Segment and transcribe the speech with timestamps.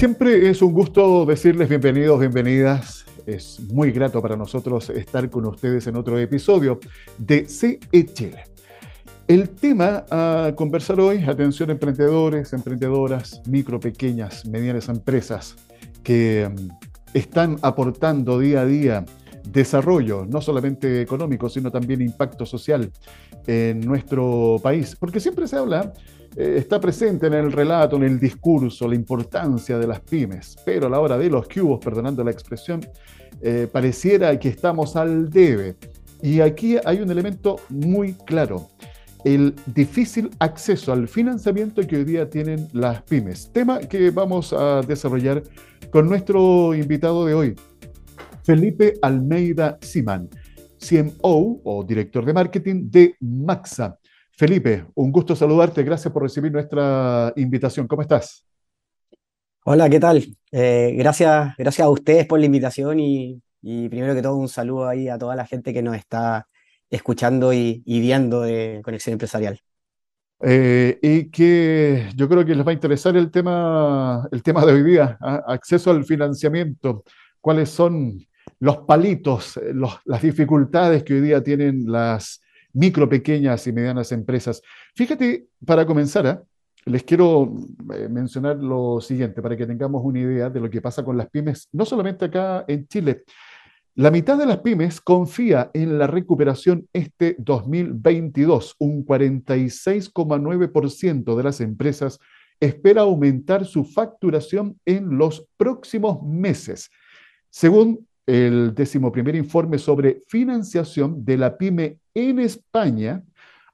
[0.00, 3.04] Siempre es un gusto decirles bienvenidos, bienvenidas.
[3.26, 6.80] Es muy grato para nosotros estar con ustedes en otro episodio
[7.18, 7.78] de CE.
[9.28, 15.56] El tema a conversar hoy, atención emprendedores, emprendedoras, micro, pequeñas, medianas empresas
[16.02, 16.68] que mm,
[17.12, 19.04] están aportando día a día
[19.44, 22.90] desarrollo, no solamente económico, sino también impacto social
[23.46, 24.96] en nuestro país.
[24.98, 25.92] Porque siempre se habla
[26.36, 30.86] eh, está presente en el relato, en el discurso, la importancia de las pymes, pero
[30.86, 32.80] a la hora de los cubos, perdonando la expresión,
[33.42, 35.74] eh, pareciera que estamos al debe.
[36.22, 38.68] Y aquí hay un elemento muy claro,
[39.24, 44.82] el difícil acceso al financiamiento que hoy día tienen las pymes, tema que vamos a
[44.82, 45.42] desarrollar
[45.90, 47.56] con nuestro invitado de hoy,
[48.42, 50.28] Felipe Almeida Simán,
[50.78, 53.98] CMO o director de marketing de Maxa.
[54.32, 55.82] Felipe, un gusto saludarte.
[55.82, 57.86] Gracias por recibir nuestra invitación.
[57.86, 58.46] ¿Cómo estás?
[59.66, 60.24] Hola, ¿qué tal?
[60.50, 65.08] Eh, gracias, gracias a ustedes por la invitación y, primero que todo un saludo ahí
[65.08, 66.46] a toda la gente que nos está
[66.88, 69.60] escuchando y, viendo de Conexión Empresarial.
[70.42, 74.72] Eh, y que yo creo que les va a interesar el tema, el tema de
[74.72, 75.44] hoy día, ¿ah?
[75.46, 77.04] acceso al financiamiento.
[77.42, 78.18] ¿Cuáles son
[78.58, 79.58] los palitos,
[80.04, 84.62] las dificultades que hoy día tienen las micro, pequeñas y medianas empresas.
[84.94, 86.42] Fíjate, para comenzar, ¿ah?
[86.84, 87.54] les quiero
[87.94, 91.28] eh, mencionar lo siguiente, para que tengamos una idea de lo que pasa con las
[91.28, 93.24] pymes, no solamente acá en Chile.
[93.96, 98.76] La mitad de las pymes confía en la recuperación este 2022.
[98.78, 102.20] Un 46,9% de las empresas
[102.60, 106.88] espera aumentar su facturación en los próximos meses.
[107.50, 113.24] Según el décimo primer informe sobre financiación de la pyme en España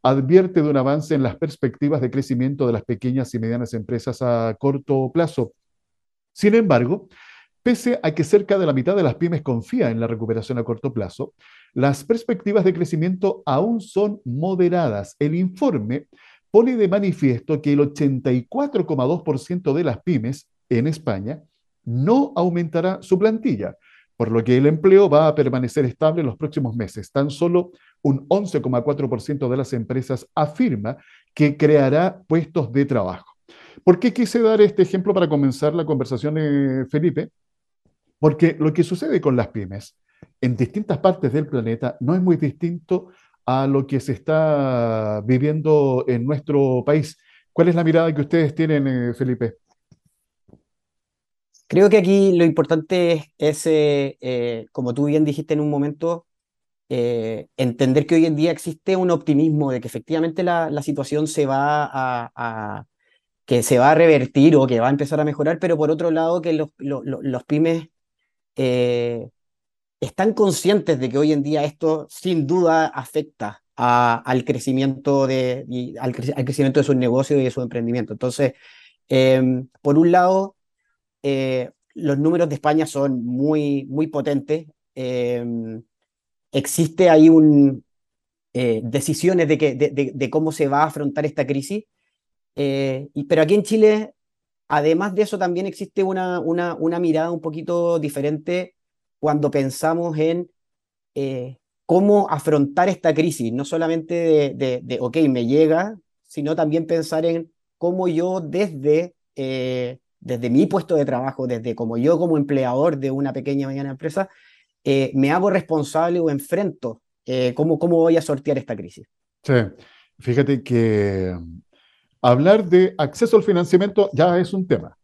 [0.03, 4.23] advierte de un avance en las perspectivas de crecimiento de las pequeñas y medianas empresas
[4.23, 5.53] a corto plazo.
[6.33, 7.09] Sin embargo,
[7.63, 10.65] pese a que cerca de la mitad de las pymes confía en la recuperación a
[10.65, 11.35] corto plazo,
[11.75, 15.17] las perspectivas de crecimiento aún son moderadas.
[15.19, 16.07] El informe
[16.53, 21.43] pone de manifiesto que el 84,2% de las pymes en España
[21.85, 23.77] no aumentará su plantilla,
[24.17, 27.11] por lo que el empleo va a permanecer estable en los próximos meses.
[27.13, 27.73] Tan solo
[28.03, 30.97] un 11,4% de las empresas afirma
[31.35, 33.27] que creará puestos de trabajo.
[33.85, 37.31] ¿Por qué quise dar este ejemplo para comenzar la conversación, eh, Felipe?
[38.19, 39.97] Porque lo que sucede con las pymes
[40.41, 43.09] en distintas partes del planeta no es muy distinto
[43.45, 47.19] a lo que se está viviendo en nuestro país.
[47.53, 49.57] ¿Cuál es la mirada que ustedes tienen, eh, Felipe?
[51.69, 56.27] Creo que aquí lo importante es, eh, eh, como tú bien dijiste en un momento,
[56.89, 61.47] eh, entender que hoy en día existe un optimismo de que efectivamente la, situación se
[61.47, 62.87] va a,
[63.47, 66.11] que se va a revertir o que va a empezar a mejorar, pero por otro
[66.11, 67.89] lado que los, los, pymes
[70.01, 75.67] están conscientes de que hoy en día esto sin duda afecta al, crecimiento de,
[76.01, 78.13] al, crecimiento de sus negocios y de su emprendimiento.
[78.13, 78.55] Entonces,
[79.83, 80.57] por un lado,
[81.29, 84.67] eh, los números de España son muy, muy potentes.
[84.95, 85.83] Em,
[86.53, 87.85] existe ahí un,
[88.53, 91.85] eh, decisiones de, que, de, cómo se va a afrontar esta crisis.
[92.55, 94.15] Eh, y, pero aquí en Chile,
[94.69, 98.77] además de eso, también existe una, una, una mirada un poquito diferente
[99.19, 100.49] cuando pensamos en
[101.87, 107.53] cómo afrontar esta crisis, no solamente de, de, ok, me llega, sino también pensar en
[107.79, 109.17] cómo yo desde
[110.27, 114.29] desde mi puesto de trabajo, desde como yo como empleador de una pequeña mediana empresa,
[114.85, 119.07] eh, me hago responsable o enfrento eh, cómo, cómo voy a sortear esta crisis.
[119.43, 119.55] Sí,
[120.19, 121.59] fíjate que mm,
[122.23, 124.99] hablar de acceso al financiamiento ya es un tema,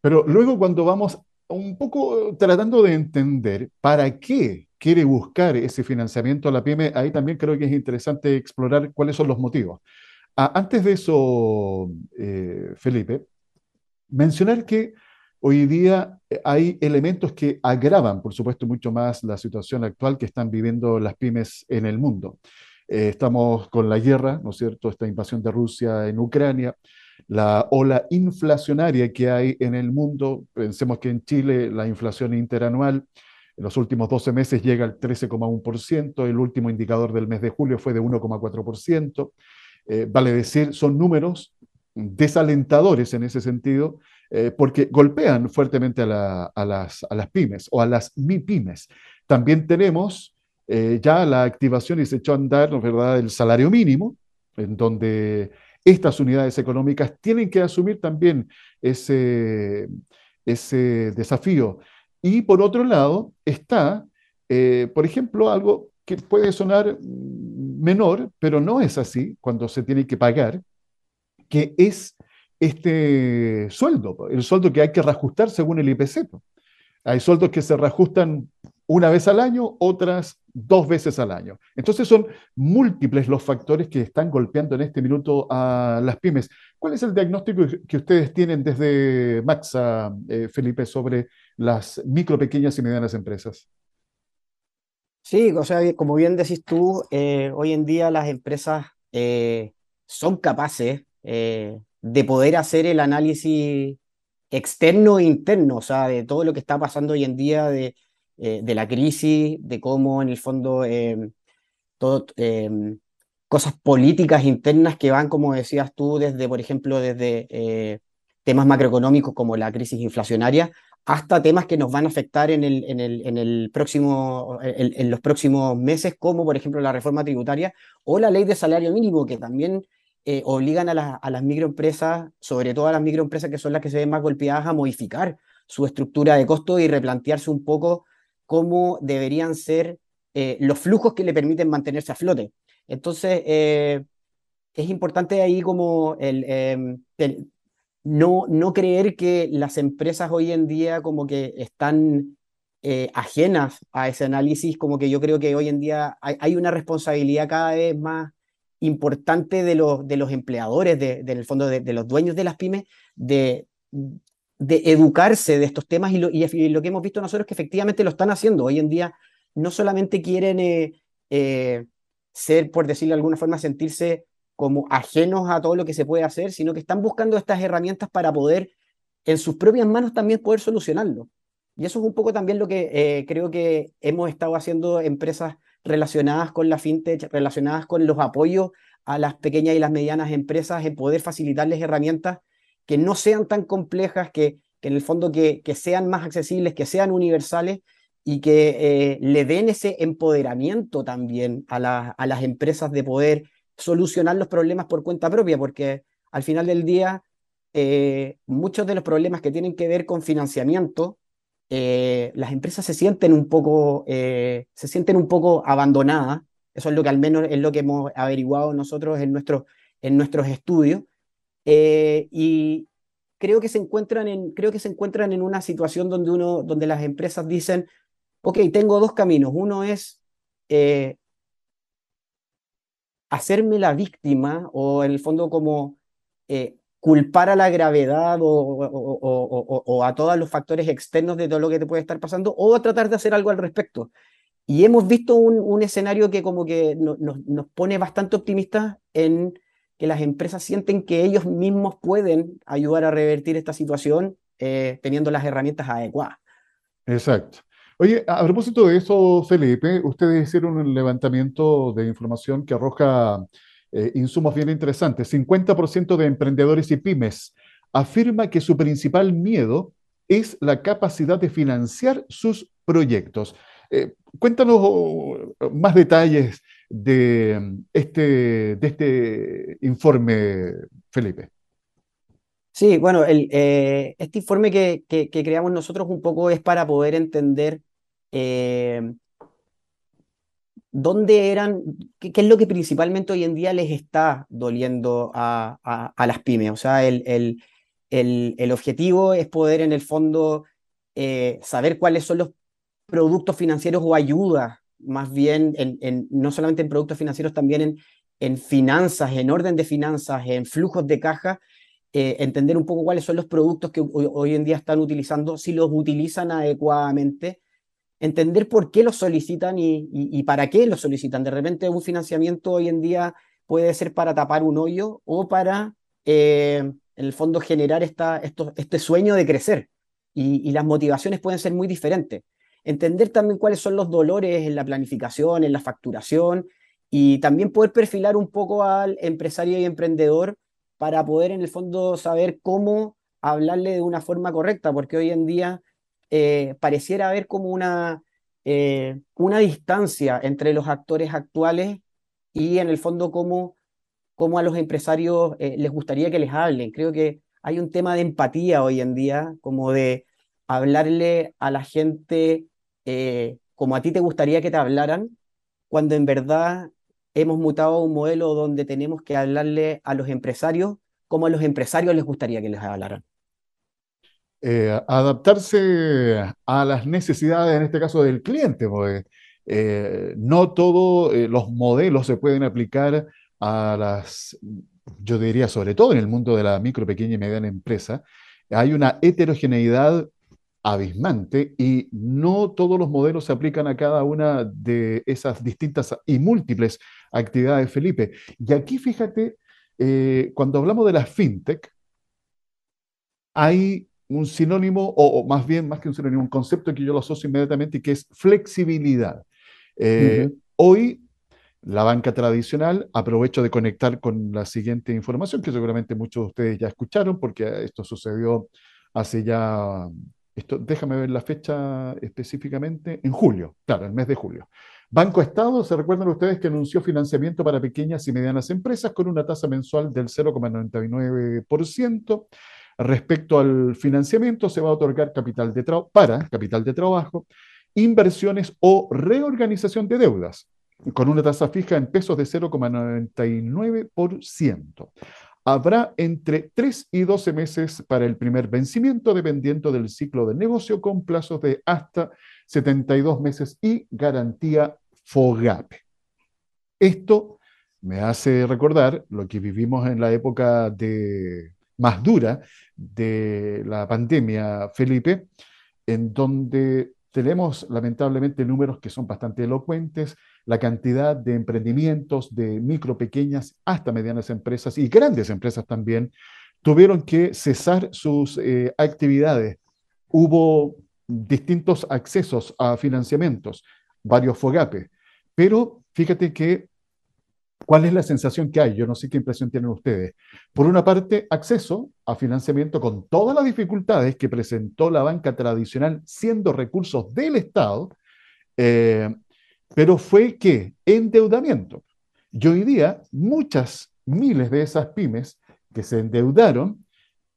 [0.00, 1.18] pero luego cuando vamos
[1.48, 7.10] un poco tratando de entender para qué quiere buscar ese financiamiento a la pyme, ahí
[7.10, 9.80] también creo que es interesante explorar cuáles son los motivos.
[10.34, 13.20] Ah, antes de eso, eh, Felipe,
[14.12, 14.94] mencionar que
[15.40, 20.26] hoy día eh, hay elementos que agravan, por supuesto, mucho más la situación actual que
[20.26, 22.38] están viviendo las pymes en el mundo.
[22.86, 26.76] Eh, estamos con la guerra, ¿no es cierto?, esta invasión de Rusia en Ucrania,
[27.28, 30.44] la ola inflacionaria que hay en el mundo.
[30.52, 33.04] Pensemos que en Chile la inflación interanual
[33.56, 37.78] en los últimos 12 meses llega al 13,1%, el último indicador del mes de julio
[37.78, 39.32] fue de 1,4%.
[39.86, 41.51] Eh, vale decir, son números
[41.94, 43.98] desalentadores en ese sentido,
[44.30, 46.06] eh, porque golpean fuertemente a,
[46.56, 48.88] las, pymes o a las MIPYMES.
[49.26, 50.34] También tenemos
[50.66, 54.16] eh, ya la activación y se echó a andar, ¿verdad?, el salario mínimo,
[54.56, 55.50] en donde
[55.84, 58.48] estas unidades económicas tienen que asumir también
[58.80, 59.88] ese,
[60.46, 61.80] ese desafío.
[62.22, 64.06] Y por otro lado está,
[64.48, 70.06] eh, por ejemplo, algo que puede sonar menor, pero no es así cuando se tiene
[70.06, 70.62] que pagar,
[71.52, 72.16] que es
[72.58, 76.26] este sueldo, el sueldo que hay que reajustar según el IPC.
[77.04, 78.48] Hay sueldos que se reajustan
[78.86, 81.58] una vez al año, otras dos veces al año.
[81.76, 82.26] Entonces son
[82.56, 86.48] múltiples los factores que están golpeando en este minuto a las pymes.
[86.78, 91.28] ¿Cuál es el diagnóstico que ustedes tienen desde Maxa, eh, Felipe, sobre
[91.58, 93.68] las micro, pequeñas y medianas empresas?
[95.20, 99.74] Sí, o sea, como bien decís tú, eh, hoy en día las empresas eh,
[100.06, 103.96] son capaces de poder hacer el análisis
[104.52, 107.94] externo e interno, o sea, de todo lo que está pasando hoy en día, de,
[108.36, 111.32] eh, de la crisis, de cómo en el fondo em,
[111.98, 112.98] todo, em,
[113.48, 118.00] cosas políticas internas que van, como decías tú, desde, por ejemplo, desde eh,
[118.44, 120.70] temas macroeconómicos como la crisis inflacionaria,
[121.04, 125.10] hasta temas que nos van a afectar en, el, en, el, en, el próximo, en,
[125.10, 129.26] los próximos meses, como por ejemplo la reforma tributaria o la ley de salario mínimo,
[129.26, 129.82] que también
[130.24, 133.90] eh, obligan a, a, las microempresas, sobre todo a las microempresas que son las que
[133.90, 135.36] se ven más golpeadas, a modificar
[135.66, 138.04] su estructura de costo y replantearse un poco
[138.46, 139.98] cómo deberían ser
[140.34, 142.52] eh, los flujos que le permiten mantenerse a flote.
[142.86, 144.04] Entonces, eh,
[144.74, 147.02] es importante ahí como el, em,
[148.04, 152.36] no, no creer que las empresas hoy en día como que están
[153.14, 156.72] ajenas a ese análisis, como que yo creo que hoy en día hay, hay una
[156.72, 158.32] responsabilidad cada vez más
[158.82, 162.84] importante de los, de los empleadores, de, fondo de, los dueños de las pymes,
[163.14, 163.66] de,
[164.58, 167.54] de educarse de estos temas y lo, y lo, que hemos visto nosotros es que
[167.54, 168.64] efectivamente lo están haciendo.
[168.64, 169.14] Hoy en día
[169.54, 171.00] no solamente quieren eh,
[171.30, 171.86] eh,
[172.32, 174.24] ser, por decirlo de alguna forma, sentirse
[174.56, 178.10] como ajenos a todo lo que se puede hacer, sino que están buscando estas herramientas
[178.10, 178.70] para poder
[179.24, 181.28] en sus propias manos también poder solucionarlo.
[181.76, 185.54] Y eso es un poco también lo que eh, creo que hemos estado haciendo empresas
[185.84, 188.70] relacionadas con la fintech, relacionadas con los apoyos
[189.04, 192.38] a las pequeñas y las medianas empresas, en poder facilitarles herramientas
[192.86, 196.86] que no sean tan complejas, que, en el fondo que, que, sean más accesibles, que
[196.86, 197.80] sean universales
[198.24, 203.44] y que eh, le den ese empoderamiento también a, a las empresas de poder
[203.76, 207.22] solucionar los problemas por cuenta propia, porque al final del día
[207.74, 211.18] eh, muchos de los problemas que tienen que ver con financiamiento
[211.74, 216.42] eh, las empresas se sienten un poco, eh, se sienten un poco abandonadas.
[216.74, 219.34] Eso es lo que al menos es lo que hemos averiguado nosotros en,
[220.02, 221.00] en nuestros estudios.
[221.64, 222.88] Eh, y
[223.38, 226.86] creo que, se encuentran en, creo que se encuentran en una situación donde, uno, donde
[226.86, 227.86] las empresas dicen,
[228.42, 229.52] ok, tengo dos caminos.
[229.54, 230.20] Uno es
[233.30, 235.96] hacerme la víctima o en el fondo como
[237.02, 241.86] culpar a la gravedad o, a todos los factores externos de todo lo que te
[241.86, 244.12] puede estar pasando o tratar de hacer algo al respecto.
[244.66, 249.52] Y hemos visto un, escenario que como que nos pone bastante optimistas en
[249.98, 255.32] que las empresas sienten que ellos mismos pueden ayudar a revertir esta situación eh, teniendo
[255.32, 256.36] las herramientas adecuadas.
[257.04, 257.58] Exacto.
[257.98, 263.44] Oye, a propósito de eso, Felipe, ustedes hicieron un levantamiento de información que arroja
[263.92, 265.32] eh, insumos bien interesantes.
[265.32, 267.54] 50% de emprendedores y pymes
[267.92, 269.92] afirma que su principal miedo
[270.28, 273.54] es la capacidad de financiar sus proyectos.
[273.90, 280.72] Eh, cuéntanos oh, más detalles de este, de este informe,
[281.10, 281.50] Felipe.
[282.72, 287.82] Sí, bueno, eh, este informe que, creamos nosotros un poco es para poder entender
[290.92, 291.82] ¿dónde eran,
[292.20, 296.70] qué, es lo que principalmente hoy en día les está doliendo a, a, las pymes?
[296.70, 300.64] O sea, el, el, el, objetivo es poder en el fondo
[301.14, 302.50] eh, saber cuáles son los
[303.06, 307.98] productos financieros o ayudas, más bien, en, en, no solamente en productos financieros, también en,
[308.38, 311.58] en finanzas, en orden de finanzas, en flujos de caja,
[312.12, 315.56] eh, entender un poco cuáles son los productos que hoy, hoy, en día están utilizando,
[315.56, 317.61] si los utilizan adecuadamente
[318.22, 321.42] entender por qué los solicitan y, para qué los solicitan.
[321.42, 323.34] De repente un financiamiento hoy en día
[323.66, 326.84] puede ser para tapar un hoyo o para, eh,
[327.16, 328.40] en el fondo, generar esta,
[328.76, 329.88] este sueño de crecer.
[330.34, 332.42] Y, las motivaciones pueden ser muy diferentes.
[332.84, 336.68] Entender también cuáles son los dolores en la planificación, en la facturación,
[337.10, 340.54] y también poder perfilar un poco al empresario y emprendedor
[340.96, 345.44] para poder, en el fondo, saber cómo hablarle de una forma correcta, porque hoy en
[345.44, 345.82] día
[346.34, 348.22] eh, pareciera haber como una,
[348.64, 351.98] eh, una distancia entre los actores actuales
[352.54, 353.76] y en el fondo cómo,
[354.34, 356.90] cómo a los empresarios eh, les gustaría que les hablen.
[356.90, 360.26] Creo que hay un tema de empatía hoy en día, como de
[360.66, 362.66] hablarle a la gente
[363.74, 365.36] como a ti te gustaría que te hablaran,
[365.88, 366.90] cuando en verdad
[367.34, 370.96] hemos mutado a un modelo donde tenemos que hablarle a los empresarios
[371.28, 373.24] como a los empresarios les gustaría que les hablaran.
[374.64, 379.24] Eh, adaptarse a las necesidades, en este caso del cliente, porque
[379.66, 383.26] eh, no todos los modelos se pueden aplicar
[383.58, 384.56] a las,
[385.18, 388.22] yo diría sobre todo en el mundo de la micro, pequeña y mediana empresa,
[388.70, 390.28] hay una heterogeneidad
[390.82, 396.38] abismante y no todos los modelos se aplican a cada una de esas distintas y
[396.38, 396.98] múltiples
[397.30, 398.32] actividades, Felipe.
[398.58, 399.56] Y aquí fíjate,
[399.98, 401.88] eh, cuando hablamos de la fintech,
[403.54, 407.18] hay un sinónimo, o, más bien, más que un sinónimo, un concepto que yo lo
[407.18, 409.42] asocio inmediatamente y que es flexibilidad.
[409.96, 411.20] Eh, hoy,
[411.82, 416.78] la banca tradicional, aprovecho de conectar con la siguiente información que seguramente muchos de ustedes
[416.78, 418.68] ya escucharon, porque esto sucedió
[419.14, 420.08] hace ya
[420.54, 424.68] esto, déjame ver la fecha específicamente, en julio, claro, el mes de julio.
[425.10, 429.44] Banco Estado, se recuerdan ustedes que anunció financiamiento para pequeñas y medianas empresas con una
[429.44, 432.46] tasa mensual del 0,99%.
[432.98, 435.82] Respecto al financiamiento, se va a otorgar capital de
[436.12, 437.46] para capital de trabajo,
[437.94, 440.68] inversiones o reorganización de deudas,
[441.14, 445.10] con una tasa fija en pesos de 0,99%.
[445.64, 451.00] Habrá entre 3 y 12 meses para el primer vencimiento, dependiendo del ciclo de negocio,
[451.00, 452.30] con plazos de hasta
[452.66, 456.00] 72 meses y garantía FOGAPE.
[456.98, 457.60] Esto
[458.00, 461.72] me hace recordar lo que vivimos en la época de,
[462.02, 462.60] más dura
[462.96, 465.46] de la pandemia, Felipe,
[466.04, 473.16] en donde tenemos lamentablemente números que son bastante elocuentes, la cantidad de emprendimientos de micro,
[473.16, 476.32] pequeñas, hasta medianas empresas y grandes empresas también
[476.82, 479.78] tuvieron que cesar sus eh, actividades.
[480.28, 483.84] Hubo distintos accesos a financiamientos,
[484.22, 485.08] varios FOGAPE,
[485.54, 486.88] pero fíjate que
[487.86, 488.94] ¿Cuál es la sensación que hay?
[488.94, 490.34] Yo no sé qué impresión tienen ustedes.
[490.72, 496.22] Por una parte, acceso a financiamiento con todas las dificultades que presentó la banca tradicional
[496.24, 498.10] siendo recursos del Estado,
[498.76, 499.34] eh,
[499.94, 502.04] pero fue que endeudamiento.
[502.50, 505.58] Y hoy día muchas miles de esas pymes
[505.92, 507.04] que se endeudaron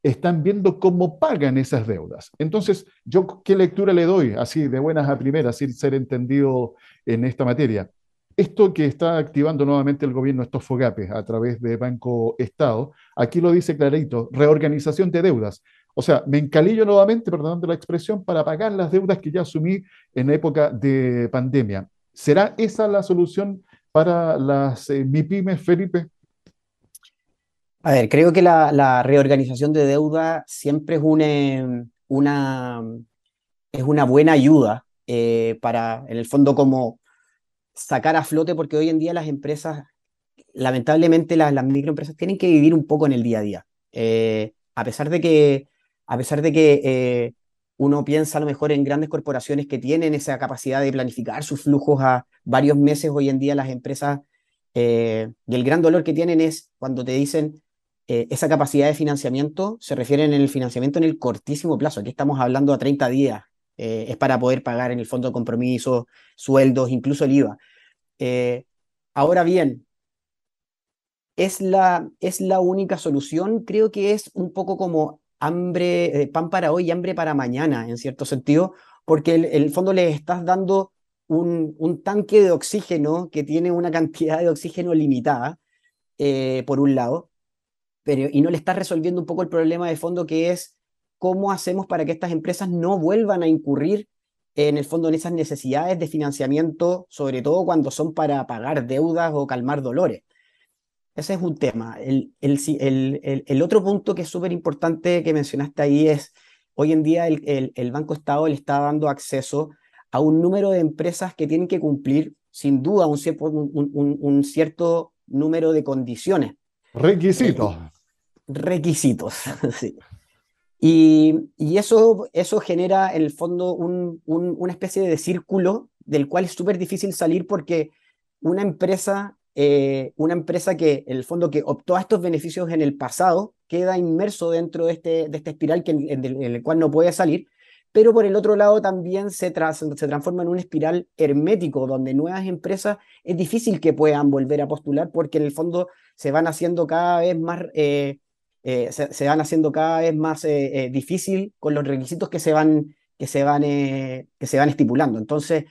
[0.03, 2.29] están viendo cómo pagan esas deudas.
[2.37, 7.25] Entonces, ¿yo qué lectura le doy así de buenas a primeras, sin ser entendido en
[7.25, 7.89] esta materia?
[8.37, 13.39] Esto que está activando nuevamente el gobierno, estos FOGAPES a través de Banco Estado, aquí
[13.39, 15.63] lo dice clarito, reorganización de deudas.
[15.93, 19.81] O sea, me encalillo nuevamente, perdonando la expresión, para pagar las deudas que ya asumí
[20.13, 21.87] en época de pandemia.
[22.13, 23.63] ¿Será esa la solución
[23.93, 25.07] para las eh,
[25.57, 26.07] Felipe?
[27.83, 32.83] A ver, creo que la, reorganización de deuda siempre es una, una,
[33.71, 36.99] es una buena ayuda eh, para, en el fondo, como
[37.75, 39.83] sacar a flote, porque hoy en día las empresas,
[40.53, 43.67] lamentablemente las, microempresas tienen que vivir un poco en el día a día.
[43.91, 45.69] Eh, a pesar de que,
[46.07, 47.35] a pesar de que
[47.77, 51.63] uno piensa a lo mejor en grandes corporaciones que tienen esa capacidad de planificar sus
[51.63, 53.11] flujos a varios meses.
[53.13, 54.21] Hoy en día las empresas,
[54.73, 57.61] eh, y el gran dolor que tienen es cuando te dicen
[58.07, 61.99] eh, esa capacidad de financiamiento, se refieren en el financiamiento en el cortísimo plazo.
[61.99, 63.43] Aquí estamos hablando a 30 días.
[63.77, 67.57] Eh, es para poder pagar en el fondo de compromiso, sueldos, incluso el IVA.
[69.13, 69.85] ahora bien,
[71.35, 73.63] ¿es la, ¿es la única solución?
[73.65, 77.87] Creo que es un poco como hambre, eh, pan para hoy y hambre para mañana,
[77.89, 78.73] en cierto sentido,
[79.05, 80.91] porque en el, fondo le estás dando
[81.27, 85.59] un, un, tanque de oxígeno que tiene una cantidad de oxígeno limitada,
[86.17, 87.29] eh, por un lado,
[88.03, 90.74] pero, y no le estás resolviendo un poco el problema de fondo que es
[91.17, 94.07] cómo hacemos para que estas empresas no vuelvan a incurrir
[94.55, 99.31] en el fondo en esas necesidades de financiamiento, sobre todo cuando son para pagar deudas
[99.33, 100.23] o calmar dolores.
[101.13, 101.97] Ese es un tema.
[101.99, 106.33] El, el, el, otro punto que es súper importante que mencionaste ahí es,
[106.73, 109.71] hoy en día el, Banco Estado le está dando acceso
[110.11, 115.13] a un número de empresas que tienen que cumplir, sin duda, un, un, un cierto
[115.27, 116.55] número de condiciones.
[116.93, 117.75] Requisitos.
[117.75, 117.89] Eh,
[118.47, 119.33] requisitos,
[119.77, 119.97] sí.
[120.79, 126.77] Y, eso, eso genera en el fondo una especie de círculo del cual es súper
[126.77, 127.91] difícil salir porque
[128.41, 132.81] una empresa eh, una empresa que, en el fondo, que optó a estos beneficios en
[132.81, 136.91] el pasado, queda inmerso dentro de este, de esta espiral que, en, el cual no
[136.91, 137.47] puede salir,
[137.93, 142.45] pero por el otro lado también se, se transforma en un espiral hermético donde nuevas
[142.45, 146.85] empresas es difícil que puedan volver a postular porque en el fondo se van haciendo
[146.85, 148.19] cada vez más, eh,
[148.65, 152.93] eh, se, van haciendo cada vez más eh, difícil con los requisitos que se van,
[153.17, 155.17] que se van, que se van estipulando.
[155.17, 155.65] Entonces,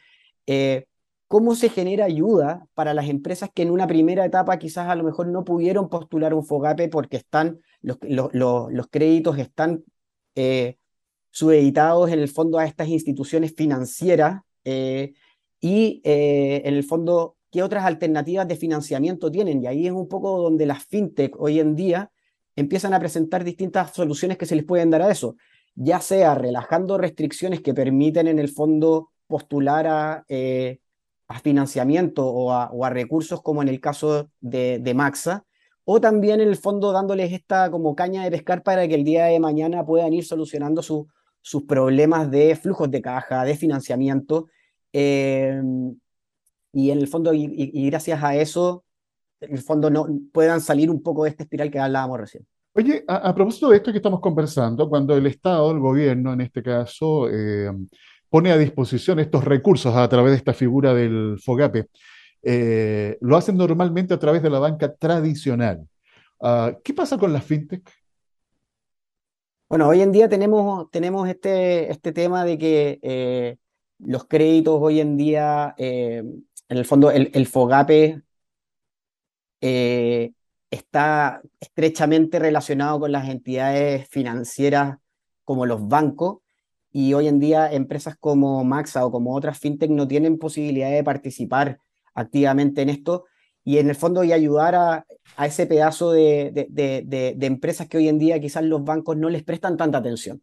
[1.28, 5.04] ¿cómo se genera ayuda para las empresas que en una primera etapa quizás a lo
[5.04, 9.84] mejor no pudieron postular un FOGAPE porque están, los, los, los créditos están
[11.34, 15.14] subeditados en el fondo a estas instituciones financieras eh,
[15.60, 19.60] y eh, en el fondo qué otras alternativas de financiamiento tienen.
[19.60, 22.12] Y ahí es un poco donde las fintech hoy en día
[22.56, 25.36] empiezan a presentar distintas soluciones que se les pueden dar a eso,
[25.74, 30.78] ya sea relajando restricciones que permiten en el fondo postular a, eh,
[31.28, 35.44] a financiamiento o a, recursos como en el caso de, de Maxa,
[35.84, 39.26] o también en el fondo dándoles esta como caña de pescar para que el día
[39.26, 41.08] de mañana puedan ir solucionando su,
[41.42, 44.48] sus problemas de flujos de caja, de financiamiento,
[44.92, 45.60] eh,
[46.72, 48.83] y en el fondo, y, gracias a eso,
[49.44, 52.46] en el fondo no puedan salir un poco de esta espiral que hablábamos recién.
[52.74, 56.62] Oye, a, propósito de esto que estamos conversando, cuando el Estado, el gobierno en este
[56.62, 57.70] caso, eh,
[58.28, 61.86] pone a disposición estos recursos a través de esta figura del FOGAPE,
[62.42, 65.86] eh, lo hacen normalmente a través de la banca tradicional.
[66.40, 67.88] Ah, ¿Qué pasa con las fintech?
[69.68, 73.56] Bueno, hoy en día tenemos, tenemos este, este tema de que eh,
[73.98, 76.22] los créditos hoy en día, eh,
[76.68, 78.20] en el fondo, el, FOGAPE
[79.66, 80.32] eh,
[80.70, 84.98] está estrechamente relacionado con las entidades financieras
[85.42, 86.40] como los bancos
[86.92, 91.02] y hoy en día empresas como Maxa o como otras fintech no tienen posibilidad de
[91.02, 91.78] participar
[92.12, 93.24] activamente en esto
[93.64, 95.06] y en el fondo y ayudar a,
[95.36, 99.30] a ese pedazo de, de, de, empresas que hoy en día quizás los bancos no
[99.30, 100.42] les prestan tanta atención.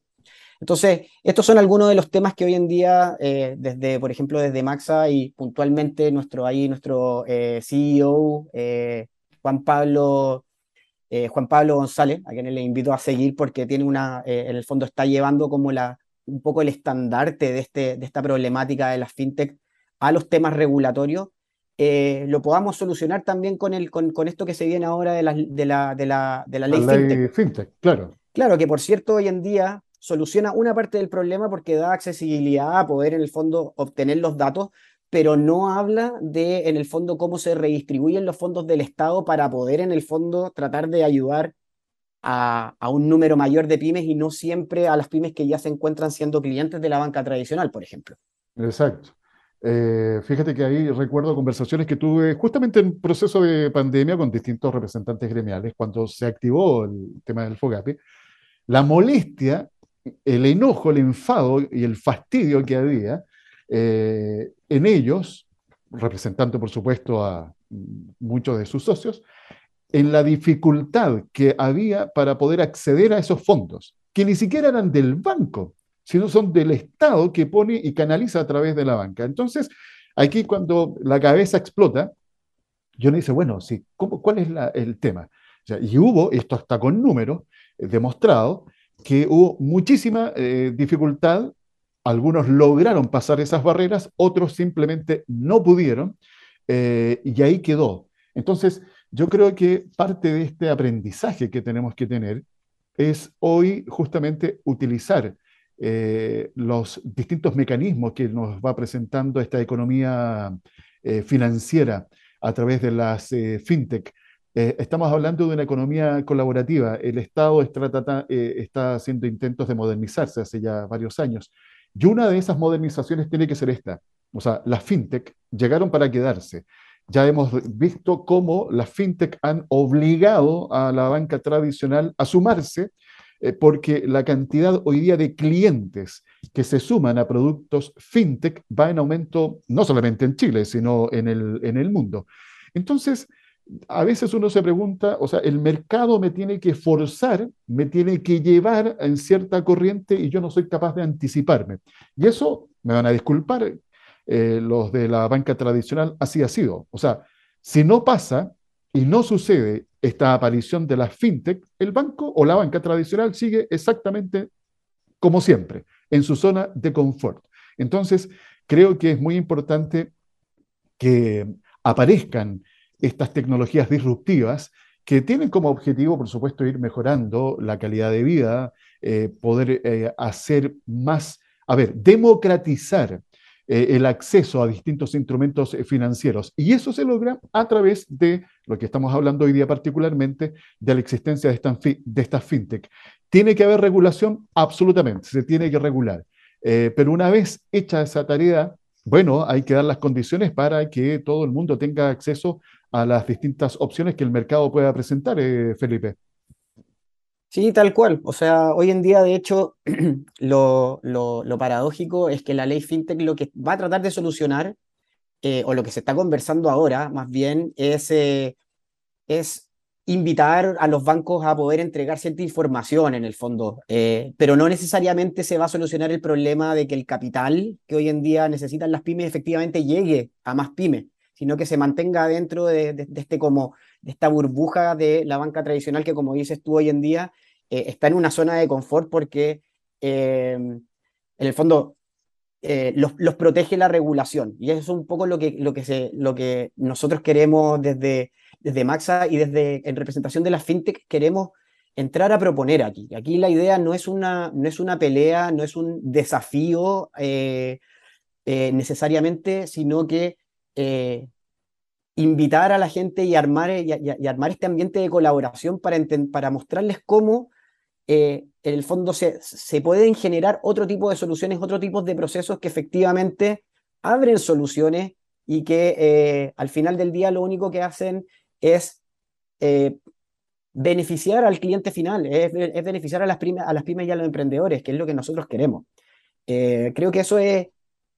[0.60, 4.40] Entonces, estos son algunos de los temas que hoy en día, eh, desde, por ejemplo,
[4.40, 8.48] desde Maxa y puntualmente nuestro, ahí, nuestro eh, CEO,
[9.42, 10.46] Juan Pablo,
[11.30, 14.86] Juan Pablo González, a quien le invito a seguir porque tiene una, en el fondo
[14.86, 19.12] está llevando como la, un poco el estandarte de, este, de esta problemática de las
[19.12, 19.58] fintech
[20.00, 21.28] a los temas regulatorios
[21.84, 25.24] eh, lo podamos solucionar también con, el, con, con, esto que se viene ahora de
[25.24, 27.72] la, de la, de la, de la ley, fintech.
[27.80, 28.18] Claro.
[28.34, 32.80] Claro, que por cierto hoy en día soluciona una parte del problema porque da accesibilidad
[32.80, 34.70] a poder en el fondo obtener los datos,
[35.12, 39.50] pero no habla de en el fondo cómo se redistribuyen los fondos del Estado para
[39.50, 41.54] poder en el fondo tratar de ayudar
[42.24, 45.68] a, un número mayor de pymes y no siempre a las pymes que ya se
[45.68, 48.16] encuentran siendo clientes de la banca tradicional, por ejemplo.
[48.56, 49.10] Exacto.
[49.62, 54.74] Eh, fíjate que ahí recuerdo conversaciones que tuve justamente en proceso de pandemia con distintos
[54.74, 57.98] representantes gremiales cuando se activó el tema del FOGAPE.
[58.68, 59.70] La molestia,
[60.24, 63.26] el enojo, el enfado y el fastidio que había
[63.74, 65.48] eh, en ellos,
[65.90, 67.54] representando por supuesto a
[68.20, 69.24] muchos de sus socios,
[69.94, 74.92] en la dificultad que había para poder acceder a esos fondos, que ni siquiera eran
[74.92, 79.24] del banco, sino son del Estado que pone y canaliza a través de la banca.
[79.24, 79.70] Entonces,
[80.18, 82.12] aquí cuando la cabeza explota,
[82.98, 83.60] yo me dice, bueno,
[83.96, 85.30] ¿cuál es el tema?
[85.80, 87.44] y hubo, esto está con números,
[87.78, 88.66] eh, demostrado,
[89.06, 91.54] que hubo muchísima eh, dificultad,
[92.04, 96.18] algunos lograron pasar esas barreras, otros simplemente no pudieron,
[96.68, 98.08] eh, y ahí quedó.
[98.34, 102.44] Entonces, yo creo que parte de este aprendizaje que tenemos que tener
[102.96, 105.36] es hoy justamente utilizar
[105.84, 110.56] eh, los distintos mecanismos que nos va presentando esta economía
[111.02, 112.08] eh, financiera
[112.40, 114.14] a través de las eh, fintech.
[114.54, 116.96] estamos hablando de una economía colaborativa.
[116.96, 121.52] El Estado está, está haciendo intentos de modernizarse hace ya varios años.
[121.94, 124.00] Y una de esas modernizaciones tiene que ser esta.
[124.34, 126.66] O sea, las fintech llegaron para quedarse.
[127.08, 132.92] Ya hemos visto cómo las fintech han obligado a la banca tradicional a sumarse
[133.42, 136.24] eh, porque la cantidad hoy día de clientes
[136.54, 141.28] que se suman a productos fintech va en aumento no solamente en Chile, sino en
[141.28, 142.28] el, en el mundo.
[142.74, 143.28] Entonces,
[143.88, 148.22] a veces uno se pregunta, o sea, el mercado me tiene que forzar, me tiene
[148.22, 151.78] que llevar en cierta corriente y yo no soy capaz de anticiparme.
[152.16, 153.74] Y eso, me van a disculpar
[154.26, 156.88] eh, los de la banca tradicional, así ha sido.
[156.92, 157.22] O sea,
[157.62, 158.52] si no pasa
[158.92, 163.68] y no sucede esta aparición de las fintech, el banco o la banca tradicional sigue
[163.70, 164.50] exactamente
[165.22, 167.46] como siempre, en su zona de confort.
[167.78, 168.28] Entonces,
[168.66, 170.12] creo que es muy importante
[170.98, 171.48] que
[171.84, 172.64] aparezcan
[173.02, 174.72] estas tecnologías disruptivas
[175.06, 180.14] que tienen como objetivo, por supuesto, ir mejorando la calidad de vida, eh, poder eh,
[180.18, 183.22] hacer más a ver, democratizar
[183.68, 186.54] eh, el acceso a distintos instrumentos financieros.
[186.56, 190.94] Y eso se logra a través de lo que estamos hablando hoy día particularmente, de
[190.94, 192.90] la existencia de estas fintech.
[193.30, 194.48] ¿Tiene que haber regulación?
[194.54, 196.26] Absolutamente, se tiene que regular.
[196.62, 201.46] Pero una vez hecha esa tarea, bueno, hay que dar las condiciones para que todo
[201.46, 202.60] el mundo tenga acceso
[202.92, 205.38] a las distintas opciones que el mercado pueda presentar,
[205.78, 206.16] Felipe.
[207.50, 208.22] Sí, tal cual.
[208.24, 209.76] O sea, hoy en día, de hecho,
[210.40, 211.02] lo,
[211.60, 214.76] paradójico es que la ley FinTech lo que va a tratar de solucionar,
[215.42, 218.56] eh, o lo que se está conversando ahora, más bien, es, eh,
[219.28, 219.72] es
[220.06, 224.68] invitar a los bancos a poder entregar cierta información en el fondo, eh, pero no
[224.70, 228.50] necesariamente se va a solucionar el problema de que el capital que hoy en día
[228.50, 231.06] necesitan las pymes efectivamente llegue a más pymes,
[231.42, 236.04] sino que se mantenga dentro de este como de esta burbuja de la banca tradicional
[236.04, 237.34] que, como dices tú hoy en día,
[237.72, 239.64] eh, está en una zona de confort porque
[240.02, 240.88] eh, en
[241.40, 241.96] el fondo
[242.62, 244.56] eh, los, protege la regulación.
[244.60, 248.32] Y eso es un poco lo que, lo que, se, lo que nosotros queremos desde,
[248.60, 251.50] desde Maxa y desde en representación de la FinTech queremos
[251.96, 253.10] entrar a proponer aquí.
[253.16, 257.10] Aquí la idea no es una, no es una pelea, no es un desafío
[258.46, 260.38] necesariamente, sino que
[262.16, 265.98] invitar a la gente y armar, y, armar este ambiente de colaboración para,
[266.32, 267.50] para mostrarles cómo
[268.08, 272.16] eh, en el fondo se, se pueden generar otro tipo de soluciones, otro tipo de
[272.16, 273.64] procesos que efectivamente
[274.02, 275.14] abren soluciones
[275.46, 278.26] y que eh, al final del día lo único que hacen
[278.60, 279.02] es
[279.60, 279.98] eh,
[280.74, 284.26] beneficiar al cliente final, es, beneficiar a las, pymes, a las pymes y a los
[284.26, 285.86] emprendedores, que es lo que nosotros queremos.
[286.46, 287.68] creo que eso es,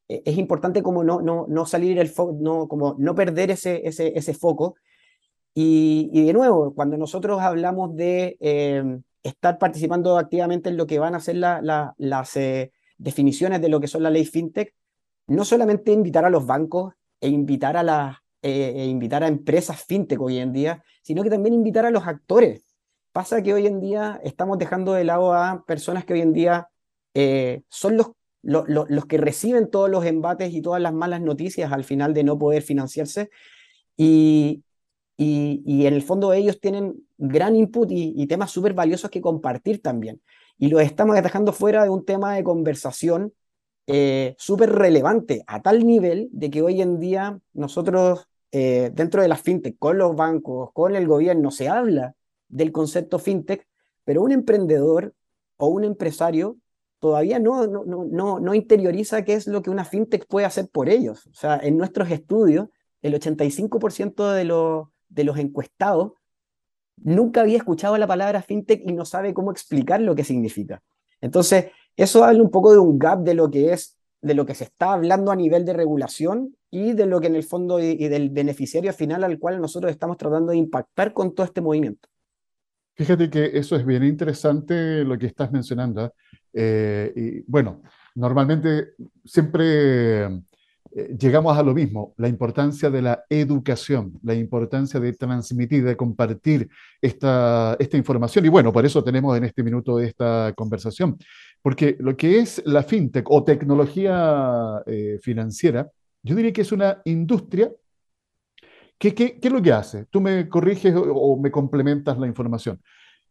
[0.07, 4.17] es importante como no, no, no salir el foco, no, como no perder ese, ese,
[4.17, 4.75] ese foco.
[5.53, 10.99] Y, y, de nuevo, cuando nosotros hablamos de em, estar participando activamente en lo que
[10.99, 14.73] van a ser la, las eh, definiciones de lo que son la ley fintech,
[15.27, 19.83] no solamente invitar a los bancos e invitar a, las, eh, e invitar a empresas
[19.83, 22.65] fintech hoy en día, sino que también invitar a los actores.
[23.11, 26.67] Pasa que hoy en día estamos dejando de lado a personas que hoy en día
[27.13, 28.11] eh, son los
[28.43, 32.37] los que reciben todos los embates y todas las malas noticias al final de no
[32.37, 33.29] poder financiarse.
[33.95, 34.63] Y,
[35.17, 40.21] y, en el fondo ellos tienen gran input y, temas súper valiosos que compartir también.
[40.57, 43.33] Y los estamos dejando fuera de un tema de conversación
[43.87, 49.27] eh, súper relevante, a tal nivel de que hoy en día nosotros, eh, dentro de
[49.27, 52.15] las fintech, con los bancos, con el gobierno, se habla
[52.47, 53.67] del concepto fintech,
[54.05, 55.13] pero un emprendedor
[55.57, 56.57] o un empresario
[57.03, 60.87] todavía no, no, no, no interioriza qué es lo que una fintech puede hacer por
[60.87, 61.27] ellos.
[61.27, 62.69] O sea, en nuestros estudios,
[63.01, 66.13] el 85% de, los de los encuestados
[66.95, 70.81] nunca había escuchado la palabra fintech y no sabe cómo explicar lo que significa.
[71.19, 74.55] Entonces, eso habla un poco de un gap de lo que es, de lo que
[74.55, 78.07] se está hablando a nivel de regulación y de lo que en el fondo y
[78.07, 82.07] del beneficiario final al cual nosotros estamos tratando de impactar con todo este movimiento.
[82.95, 86.05] Fíjate que eso es bien interesante lo que estás mencionando.
[86.05, 86.11] ¿eh?
[86.53, 87.81] Eh, y bueno,
[88.13, 88.89] normalmente
[89.25, 90.31] siempre eh,
[91.19, 96.69] llegamos a lo mismo, la importancia de la educación, la importancia de transmitir, de compartir
[97.01, 98.45] esta, esta información.
[98.45, 101.17] Y bueno, por eso tenemos en este minuto esta conversación,
[101.63, 104.83] porque lo que es la fintech o tecnología
[105.21, 105.89] financiera,
[106.21, 107.71] yo diría que es una industria
[108.97, 110.05] ¿Qué, es lo que hace?
[110.05, 112.81] Tú me corriges o, me complementas la información.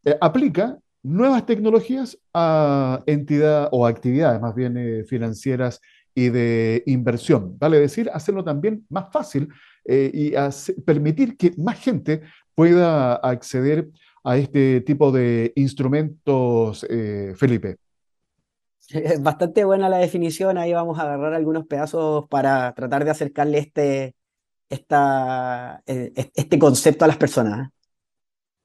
[0.04, 5.80] Eh, aplica nuevas tecnologías a entidades o actividades más bien eh, financieras
[6.14, 7.56] y de inversión.
[7.58, 9.48] Vale decir, hacerlo también más fácil
[9.84, 10.32] eh, y
[10.82, 12.22] permitir que más gente
[12.54, 13.88] pueda acceder
[14.24, 16.86] a este tipo de instrumentos,
[17.34, 17.78] Felipe.
[18.90, 23.58] Es bastante buena la definición, ahí vamos a agarrar algunos pedazos para tratar de acercarle
[23.58, 24.14] este,
[24.72, 27.70] esta, eh, este concepto a las personas.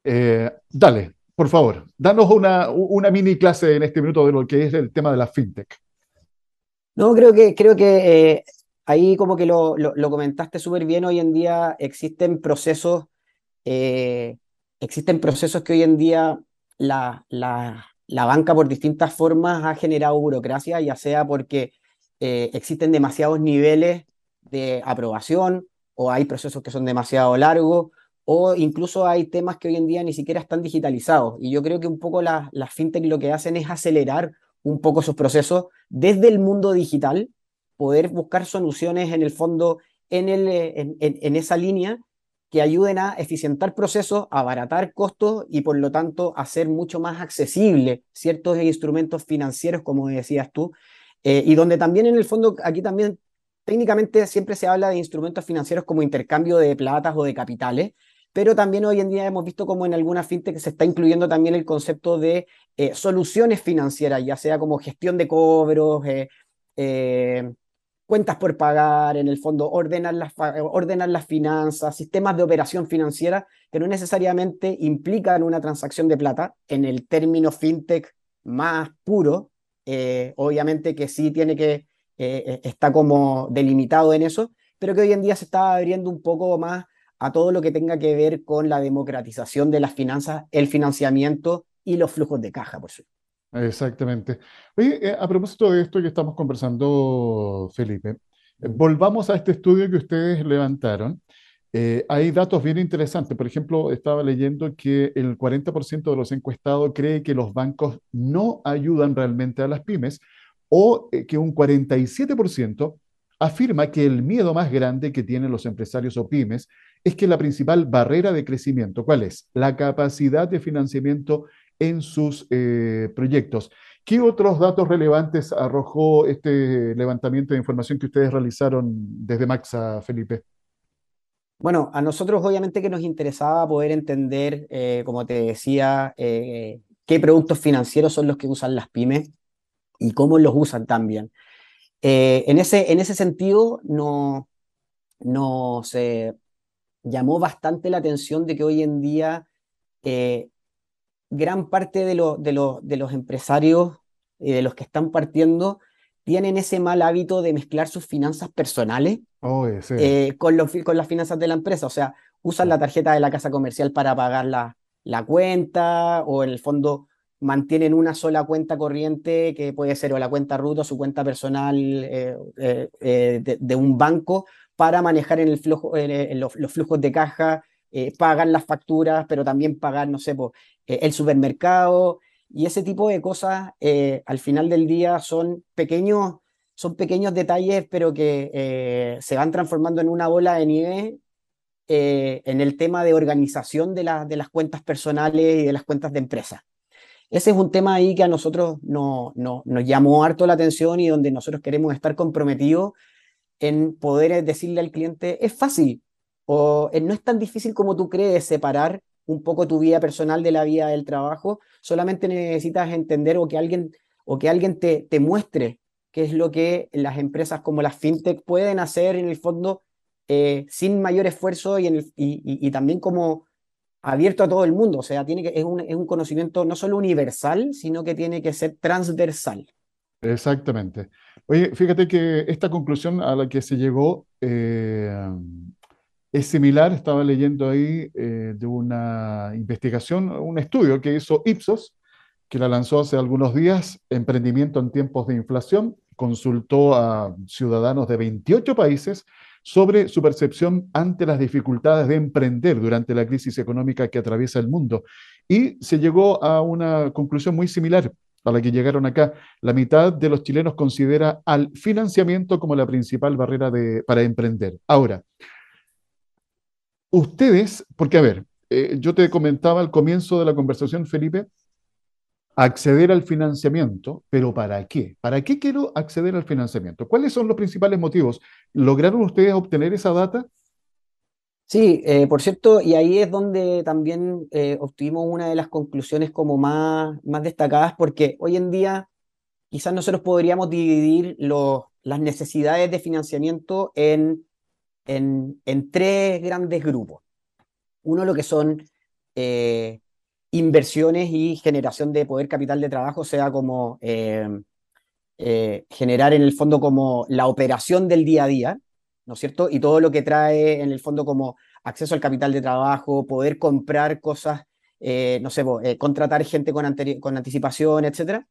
[0.03, 4.65] Eh, dale, por favor, danos una, una, mini clase en este minuto de lo que
[4.65, 5.77] es el tema de la fintech.
[6.95, 8.43] No, creo que, creo que eh,
[8.85, 13.05] ahí como que lo, lo, comentaste súper bien, hoy en día existen procesos,
[13.65, 16.39] existen procesos que hoy en día
[16.77, 21.73] la, la, la, banca por distintas formas ha generado burocracia, ya sea porque
[22.19, 24.05] existen demasiados niveles
[24.41, 25.67] de aprobación,
[25.99, 27.87] o hay procesos que son demasiado largos,
[28.23, 31.35] o incluso hay temas que hoy en día ni siquiera están digitalizados.
[31.39, 34.79] Y yo creo que un poco las la fintech lo que hacen es acelerar un
[34.79, 37.29] poco esos procesos desde el mundo digital,
[37.77, 39.79] poder buscar soluciones en el fondo
[40.11, 41.99] en, el, en, en, esa línea
[42.51, 48.03] que ayuden a eficientar procesos, abaratar costos y por lo tanto hacer mucho más accesible
[48.13, 50.71] ciertos instrumentos financieros, como decías tú,
[51.23, 53.19] y donde también en el fondo, aquí también
[53.67, 57.91] técnicamente siempre se habla de instrumentos financieros como intercambio de platas o de capitales,
[58.31, 61.53] pero también hoy en día hemos visto como en algunas fintech se está incluyendo también
[61.53, 66.29] el concepto de eh, soluciones financieras, ya sea como gestión de cobros, eh,
[66.77, 67.51] eh,
[68.05, 73.47] cuentas por pagar, en el fondo ordenar las, ordenar las finanzas, sistemas de operación financiera
[73.69, 79.51] que no necesariamente implican una transacción de plata en el término fintech más puro,
[80.37, 81.85] obviamente que sí tiene que,
[82.17, 86.57] está como delimitado en eso, pero que hoy en día se está abriendo un poco
[86.57, 86.85] más
[87.19, 91.65] a todo lo que tenga que ver con la democratización de las finanzas, el financiamiento
[91.83, 93.17] y los flujos de caja, por supuesto.
[93.53, 94.39] Exactamente.
[94.75, 98.15] Oye, eh, a propósito de esto que estamos conversando, Felipe, eh,
[98.67, 101.21] volvamos a este estudio que ustedes levantaron.
[101.73, 103.35] Eh, hay datos bien interesantes.
[103.37, 108.61] Por ejemplo, estaba leyendo que el 40% de los encuestados cree que los bancos no
[108.63, 110.19] ayudan realmente a las pymes
[110.69, 112.95] o que un 47%
[113.39, 116.67] afirma que el miedo más grande que tienen los empresarios o pymes
[117.03, 119.49] es que la principal barrera de crecimiento, ¿cuál es?
[119.53, 121.45] La capacidad de financiamiento
[121.79, 123.69] en sus eh, proyectos.
[124.03, 128.91] ¿Qué otros datos relevantes arrojó este levantamiento de información que ustedes realizaron
[129.25, 130.43] desde Maxa, Felipe?
[131.59, 137.19] Bueno, a nosotros obviamente que nos interesaba poder entender, eh, como te decía, eh, qué
[137.19, 139.31] productos financieros son los que usan las pymes
[139.99, 141.31] y cómo los usan también.
[142.01, 144.47] en, ese, en ese sentido, no,
[145.19, 146.35] no se
[147.03, 149.47] llamó bastante la atención de que hoy en día
[150.03, 150.49] eh,
[151.29, 153.97] gran parte de, de, de, los empresarios
[154.39, 155.79] y de los que están partiendo
[156.23, 161.39] tienen ese mal hábito de mezclar sus finanzas personales oh, eh, con, con las finanzas
[161.39, 161.87] de la empresa.
[161.87, 166.43] O sea, usan la tarjeta de la casa comercial para pagar la, la cuenta o
[166.43, 167.06] en el fondo
[167.39, 171.23] mantienen una sola cuenta corriente que puede ser o la cuenta ruta o su cuenta
[171.23, 172.37] personal eh,
[172.99, 174.45] de, un banco
[174.75, 179.79] para manejar en, el flujo, los, flujos de caja, eh, pagar las facturas, pero también
[179.79, 180.35] pagar, no sé,
[180.87, 182.19] eh, el supermercado
[182.49, 186.35] y ese tipo de cosas eh, al final del día son pequeños,
[186.75, 191.17] son pequeños detalles, pero que se van transformando en una bola de nieve
[191.87, 196.19] en el tema de organización de, de las cuentas personales y de las cuentas de
[196.19, 196.65] empresa.
[197.29, 200.99] Ese es un tema ahí que a nosotros no, no, nos llamó harto la atención
[200.99, 202.93] y donde nosotros queremos estar comprometidos
[203.59, 206.01] en poder decirle al cliente, es fácil
[206.45, 210.51] o no es tan difícil como tú crees separar un poco tu vida personal de
[210.51, 213.91] la vida del trabajo, solamente necesitas entender o que alguien,
[214.23, 215.79] o que alguien te, te muestre
[216.11, 219.83] qué es lo que las empresas como las fintech pueden hacer en el fondo
[220.29, 223.46] eh, sin mayor esfuerzo y, en y, también como
[224.01, 224.99] abierto a todo el mundo.
[224.99, 228.41] O sea, tiene que, es, un, es un conocimiento no solo universal, sino que tiene
[228.41, 229.65] que ser transversal.
[230.21, 231.09] Exactamente.
[231.45, 235.29] Oye, fíjate que esta conclusión a la que se llegó eh,
[236.31, 241.93] es similar, estaba leyendo ahí eh, de una investigación, un estudio que hizo Ipsos,
[242.49, 248.17] que la lanzó hace algunos días, Emprendimiento en tiempos de inflación, consultó a ciudadanos de
[248.17, 249.25] 28 países
[249.67, 254.69] sobre su percepción ante las dificultades de emprender durante la crisis económica que atraviesa el
[254.69, 255.03] mundo.
[255.45, 258.09] Y se llegó a una conclusión muy similar
[258.45, 262.87] a la que llegaron acá, la mitad de los chilenos considera al financiamiento como la
[262.87, 264.77] principal barrera de, para emprender.
[264.87, 265.21] Ahora,
[267.09, 271.47] ustedes, porque a ver, eh, yo te comentaba al comienzo de la conversación, Felipe,
[272.57, 275.15] acceder al financiamiento, pero ¿para qué?
[275.21, 277.07] ¿Para qué quiero acceder al financiamiento?
[277.07, 278.41] ¿Cuáles son los principales motivos?
[278.73, 280.43] ¿Lograron ustedes obtener esa data?
[281.67, 286.31] Sí, eh, por cierto, y ahí es donde también eh, obtuvimos una de las conclusiones
[286.31, 289.07] como más, más destacadas, porque hoy en día
[289.69, 294.47] quizás nosotros podríamos dividir las necesidades de financiamiento en,
[295.05, 297.21] en, tres grandes grupos.
[298.01, 298.81] Uno lo que son
[299.35, 299.99] eh,
[300.57, 303.99] inversiones y generación de poder capital de trabajo, sea como
[305.89, 308.79] generar en el fondo como la operación del día a día,
[309.27, 309.69] ¿no es cierto?
[309.69, 313.59] Y todo lo que trae en el fondo como acceso al capital de trabajo, poder
[313.59, 314.63] comprar cosas,
[314.99, 318.45] eh, no sé, eh, contratar gente con, anticipación, etc.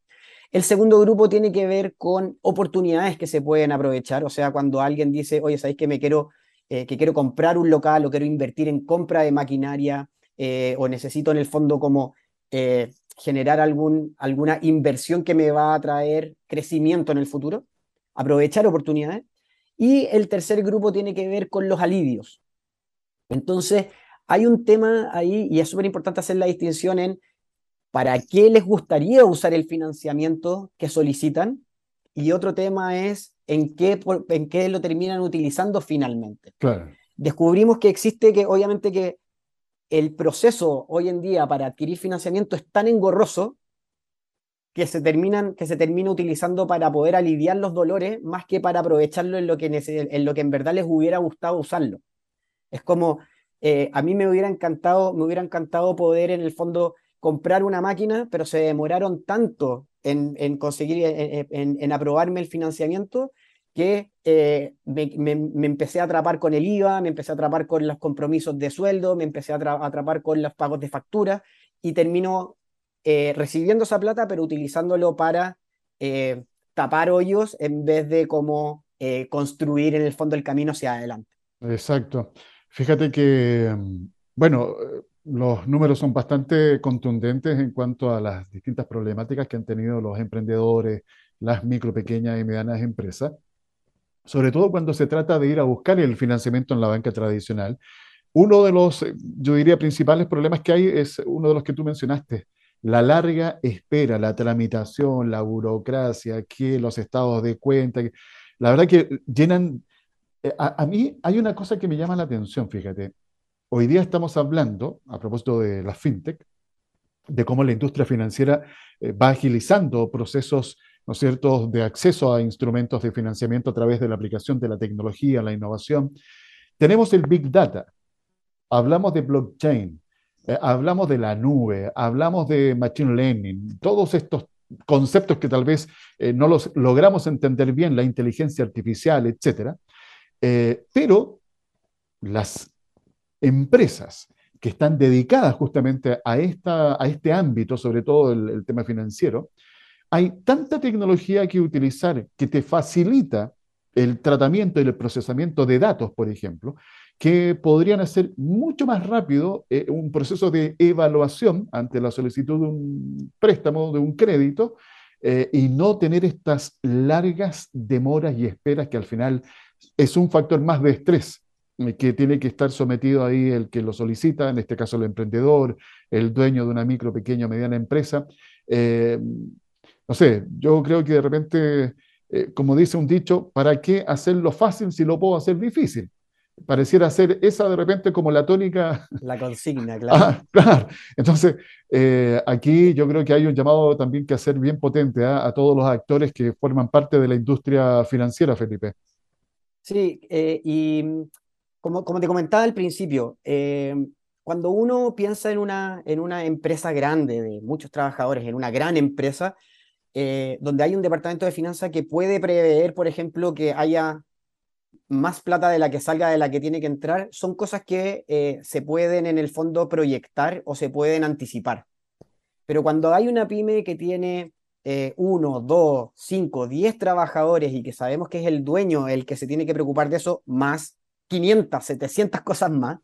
[0.53, 4.81] El segundo grupo tiene que ver con oportunidades que se pueden aprovechar, o sea, cuando
[4.81, 6.31] alguien dice, oye, ¿sabéis que me quiero,
[6.69, 11.31] eh, que quiero comprar un local o quiero invertir en compra de maquinaria o necesito
[11.31, 12.15] en el fondo como
[13.19, 17.65] generar algún, alguna inversión que me va a traer crecimiento en el futuro?
[18.15, 19.25] Aprovechar oportunidades.
[19.77, 22.41] Y el tercer grupo tiene que ver con los alivios.
[23.29, 23.87] Entonces,
[24.27, 27.21] hay un tema ahí y es súper importante hacer la distinción en
[27.91, 31.65] para qué les gustaría usar el financiamiento que solicitan
[32.15, 36.53] y otro tema es en qué, en qué lo terminan utilizando finalmente.
[36.59, 36.91] Claro.
[37.17, 39.19] Descubrimos que existe que obviamente que
[39.91, 43.57] el proceso hoy en día para adquirir financiamiento es tan engorroso
[44.73, 48.81] que se, terminan, que se termina utilizando para poder aliviar los dolores más que para
[48.81, 52.01] aprovecharlo en lo que, en, lo que en verdad les hubiera gustado usarlo.
[52.71, 53.21] Es como,
[53.63, 57.81] eh, a mí me hubiera encantado, me hubiera encantado poder en el fondo comprar una
[57.81, 63.33] máquina, pero se demoraron tanto en, en conseguir, en, en, aprobarme el financiamiento,
[63.77, 67.87] que eh, me, me, empecé a atrapar con el IVA, me empecé a atrapar con
[67.87, 71.45] los compromisos de sueldo, me empecé a atrapar con los pagos de factura
[71.83, 72.57] y termino
[73.05, 75.59] eh, recibiendo esa plata, pero utilizándolo para
[76.01, 78.85] eh, tapar hoyos en vez de como
[79.29, 81.29] construir en el fondo el camino hacia adelante.
[81.61, 82.33] Exacto.
[82.71, 83.77] Fíjate que,
[84.35, 84.75] bueno,
[85.25, 90.19] los números son bastante contundentes en cuanto a las distintas problemáticas que han tenido los
[90.19, 91.03] emprendedores,
[91.41, 93.33] las micro, pequeñas y medianas empresas
[94.27, 97.79] sobre todo cuando se trata de ir a buscar el financiamiento en la banca tradicional.
[98.33, 101.73] Uno de los, eh, yo diría, principales problemas que hay es uno de los que
[101.73, 102.47] tú mencionaste,
[102.83, 108.03] la larga espera, la tramitación, la burocracia, que los estados de cuenta.
[108.59, 109.83] La verdad que llenan...
[110.43, 113.13] Eh, a, mí hay una cosa que me llama la atención, fíjate.
[113.71, 116.45] Hoy día estamos hablando, a propósito de la fintech,
[117.27, 118.63] de cómo la industria financiera
[119.01, 124.17] eh, va agilizando procesos ¿no de acceso a instrumentos de financiamiento a través de la
[124.17, 126.13] aplicación de la tecnología, la innovación.
[126.77, 127.87] Tenemos el Big Data,
[128.69, 130.01] hablamos de blockchain,
[130.49, 134.47] eh, hablamos de la nube, hablamos de machine learning, todos estos
[134.85, 135.89] conceptos que tal vez
[136.19, 139.77] eh, no los logramos entender bien, la inteligencia artificial, etc.
[140.41, 141.39] Eh, pero
[142.23, 142.69] las
[143.41, 144.27] empresas
[144.61, 149.51] que están dedicadas justamente a, esta, a este ámbito, sobre todo el tema financiero,
[150.11, 153.53] hay tanta tecnología que utilizar que te facilita
[153.95, 156.77] el tratamiento y el procesamiento de datos, por ejemplo,
[157.19, 162.67] que podrían hacer mucho más rápido eh, un proceso de evaluación ante la solicitud de
[162.67, 164.77] un préstamo, de un crédito,
[165.23, 169.43] eh, y no tener estas largas demoras y esperas que al final
[169.97, 171.43] es un factor más de estrés
[171.79, 175.05] eh, que tiene que estar sometido ahí el que lo solicita, en este caso el
[175.05, 175.79] emprendedor,
[176.11, 178.27] el dueño de una micro, pequeña o mediana empresa
[180.09, 181.95] no sé, yo creo que de repente,
[182.29, 186.11] eh, como dice un dicho, ¿para qué hacerlo fácil si lo puedo hacer difícil?
[186.65, 189.07] Pareciera ser esa de repente como la tónica.
[189.21, 190.43] La consigna, ah, claro.
[190.51, 190.89] claro.
[191.17, 191.57] Entonces,
[191.91, 195.45] eh, aquí yo creo que hay un llamado también que hacer bien potente ¿ah?
[195.45, 198.93] a todos los actores que forman parte de la industria financiera, Felipe.
[199.83, 201.05] Sí, eh, y
[201.81, 203.39] como, como te comentaba al principio,
[204.43, 208.97] cuando uno piensa en una, en una empresa grande de muchos trabajadores, en una gran
[208.97, 209.57] empresa,
[210.19, 214.23] eh, donde hay un departamento de finanzas que puede prever, por ejemplo, que haya
[215.09, 218.25] más plata de la que salga de la que tiene que entrar, son cosas que
[218.27, 221.85] eh, se pueden en el fondo proyectar o se pueden anticipar.
[222.65, 227.93] Pero cuando hay una pyme que tiene eh, uno, dos, cinco, diez trabajadores y que
[227.93, 230.97] sabemos que es el dueño el que se tiene que preocupar de eso, más
[231.29, 233.01] 500, 700 cosas más,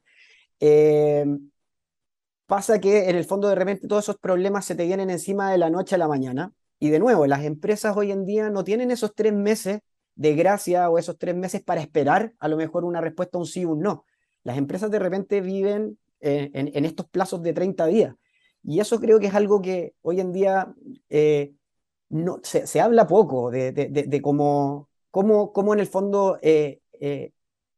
[2.46, 5.58] pasa que en el fondo de repente todos esos problemas se te vienen encima de
[5.58, 8.90] la noche a la mañana y de nuevo, las empresas hoy en día no tienen
[8.90, 9.82] esos tres meses
[10.16, 13.64] de gracia o esos tres meses para esperar a lo mejor una respuesta, un sí
[13.64, 14.04] o un no.
[14.42, 18.16] Las empresas de repente viven eh, en, estos plazos de 30 días.
[18.64, 20.74] Y eso creo que es algo que hoy en día
[21.08, 21.52] eh,
[22.08, 26.80] no, se, habla poco de, de, cómo, cómo, cómo, en el fondo eh,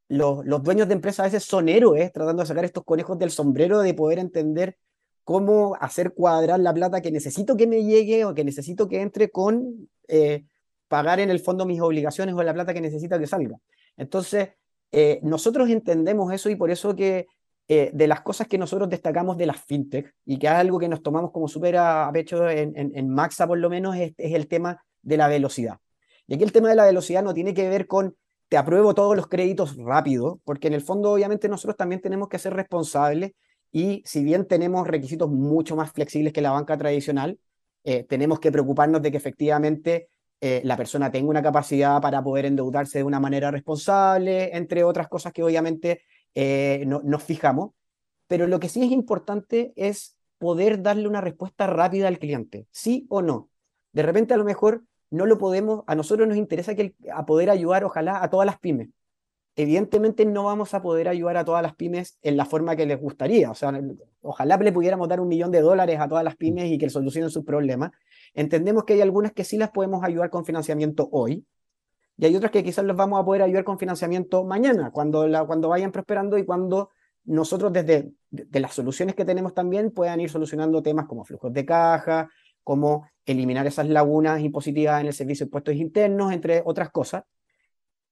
[0.09, 3.31] los, los, dueños de empresas a veces son héroes tratando de sacar estos conejos del
[3.31, 4.79] sombrero, de poder entender
[5.25, 9.31] cómo hacer cuadrar la plata que necesito que me llegue o que necesito que entre
[9.31, 10.45] con eh,
[10.89, 13.57] pagar en el fondo mis obligaciones o la plata que necesita que salga.
[13.97, 14.51] Entonces,
[14.93, 17.27] eh, nosotros entendemos eso y por eso que
[17.67, 20.89] eh, de las cosas que nosotros destacamos de las fintech y que es algo que
[20.89, 24.47] nos tomamos como súper a, pecho en, en, Maxa por lo menos es, es el
[24.47, 25.79] tema de la velocidad.
[26.27, 28.15] Y aquí el tema de la velocidad no tiene que ver con
[28.49, 32.39] te apruebo todos los créditos rápido, porque en el fondo obviamente nosotros también tenemos que
[32.39, 33.33] ser responsables
[33.75, 37.41] y si bien tenemos requisitos mucho más flexibles que la banca tradicional,
[37.83, 40.11] eh, tenemos que preocuparnos de que efectivamente
[40.41, 45.09] eh, la persona tenga una capacidad para poder endeudarse de una manera responsable, entre otras
[45.09, 46.03] cosas que obviamente
[46.37, 47.73] eh, no, nos fijamos.
[48.29, 53.07] Pero lo que sí es importante es poder darle una respuesta rápida al cliente, sí
[53.09, 53.51] o no.
[53.91, 57.51] De repente a lo mejor no lo podemos, a nosotros nos interesa que a poder
[57.51, 58.91] ayudar ojalá a todas las pymes,
[59.57, 63.01] evidentemente no vamos a poder ayudar a todas las pymes en la forma que les
[63.01, 63.51] gustaría.
[63.51, 63.73] O sea,
[64.23, 67.31] ojalá le pudiéramos dar un millón de dólares a todas las pymes y que solucionen
[67.31, 67.93] sus problemas.
[68.35, 71.47] Entendemos que hay algunas que sí las podemos ayudar con financiamiento hoy
[72.17, 75.69] y hay otras que quizás les vamos a poder ayudar con financiamiento mañana, cuando, cuando
[75.69, 76.91] vayan prosperando y cuando
[77.25, 81.65] nosotros desde de las soluciones que tenemos también puedan ir solucionando temas como flujos de
[81.65, 82.29] caja,
[82.63, 87.25] como eliminar esas lagunas impositivas en el servicio de impuestos internos, entre otras cosas.